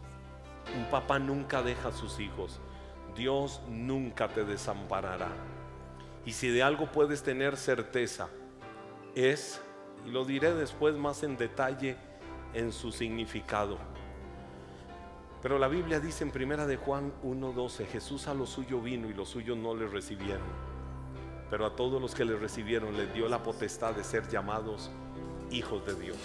Un 0.77 0.89
papá 0.91 1.19
nunca 1.19 1.61
deja 1.61 1.89
a 1.89 1.93
sus 1.93 2.21
hijos. 2.21 2.61
Dios 3.17 3.63
nunca 3.69 4.29
te 4.29 4.45
desamparará. 4.45 5.33
Y 6.25 6.35
si 6.35 6.51
de 6.51 6.63
algo 6.63 6.93
puedes 6.93 7.25
tener 7.25 7.57
certeza, 7.57 8.29
es, 9.17 9.61
y 10.07 10.11
lo 10.11 10.25
diré 10.25 10.55
después 10.55 10.95
más 10.95 11.25
en 11.25 11.37
detalle, 11.37 11.97
en 12.55 12.71
su 12.71 12.93
significado. 12.93 13.77
Pero 15.43 15.59
la 15.59 15.69
Biblia 15.69 16.01
dice 16.01 16.25
en 16.25 16.31
primera 16.31 16.67
de 16.67 16.77
Juan 16.77 17.13
1:12, 17.23 17.87
Jesús 17.87 18.29
a 18.29 18.35
lo 18.35 18.47
suyo 18.47 18.81
vino 18.81 19.09
y 19.09 19.15
los 19.15 19.29
suyos 19.29 19.57
no 19.57 19.75
le 19.75 19.87
recibieron. 19.87 20.47
Pero 21.51 21.67
a 21.67 21.75
todos 21.75 22.01
los 22.01 22.15
que 22.15 22.25
le 22.25 22.37
recibieron 22.37 22.97
les 22.97 23.13
dio 23.15 23.29
la 23.29 23.43
potestad 23.43 23.95
de 23.95 24.05
ser 24.05 24.29
llamados 24.29 24.91
hijos 25.51 25.85
de 25.87 25.95
Dios. 25.95 26.17